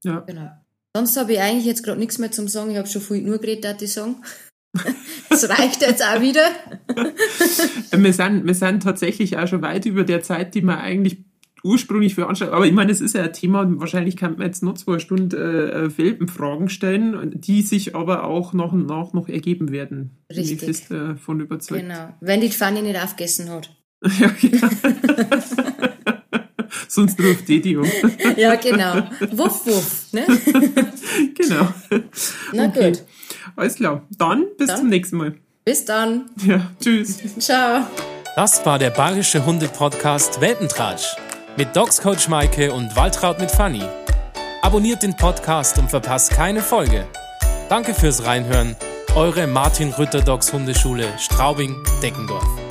[0.02, 0.20] Ja.
[0.20, 0.50] Genau.
[0.96, 2.70] Sonst habe ich eigentlich jetzt gerade nichts mehr zum Sagen.
[2.70, 4.16] Ich habe schon viel nur geredet, dass ich sagen.
[5.28, 6.48] Das reicht jetzt auch wieder.
[7.90, 11.24] wir, sind, wir sind tatsächlich auch schon weit über der Zeit, die wir eigentlich
[11.62, 12.54] ursprünglich veranstaltet.
[12.54, 15.36] Aber ich meine, es ist ja ein Thema, wahrscheinlich kann man jetzt noch zwei Stunden
[15.36, 20.18] äh, Welpenfragen stellen, die sich aber auch nach und nach noch ergeben werden.
[20.30, 20.60] Richtig.
[20.60, 21.82] Bin ich fest davon überzeugt.
[21.82, 22.14] Genau.
[22.20, 23.76] Wenn die Fanny nicht aufgegessen hat.
[24.20, 24.68] ja, genau.
[26.88, 27.90] Sonst ruft die die um.
[28.36, 29.02] ja, genau.
[29.32, 30.06] Wuff, wuff.
[30.12, 30.26] Ne?
[31.34, 31.68] genau.
[32.52, 32.92] Na okay.
[32.92, 33.02] gut.
[33.56, 34.02] Alles klar.
[34.16, 34.78] Dann bis dann.
[34.78, 35.34] zum nächsten Mal.
[35.64, 36.30] Bis dann.
[36.44, 37.18] Ja, tschüss.
[37.38, 37.86] Ciao.
[38.36, 41.16] Das war der Bayerische Hunde-Podcast Welpentratsch
[41.56, 43.82] mit Dogs Coach Maike und Waltraud mit Fanny.
[44.62, 47.06] Abonniert den Podcast und verpasst keine Folge.
[47.68, 48.76] Danke fürs Reinhören.
[49.14, 52.65] Eure Martin Rütter Dogs Hundeschule Straubing-Deckendorf.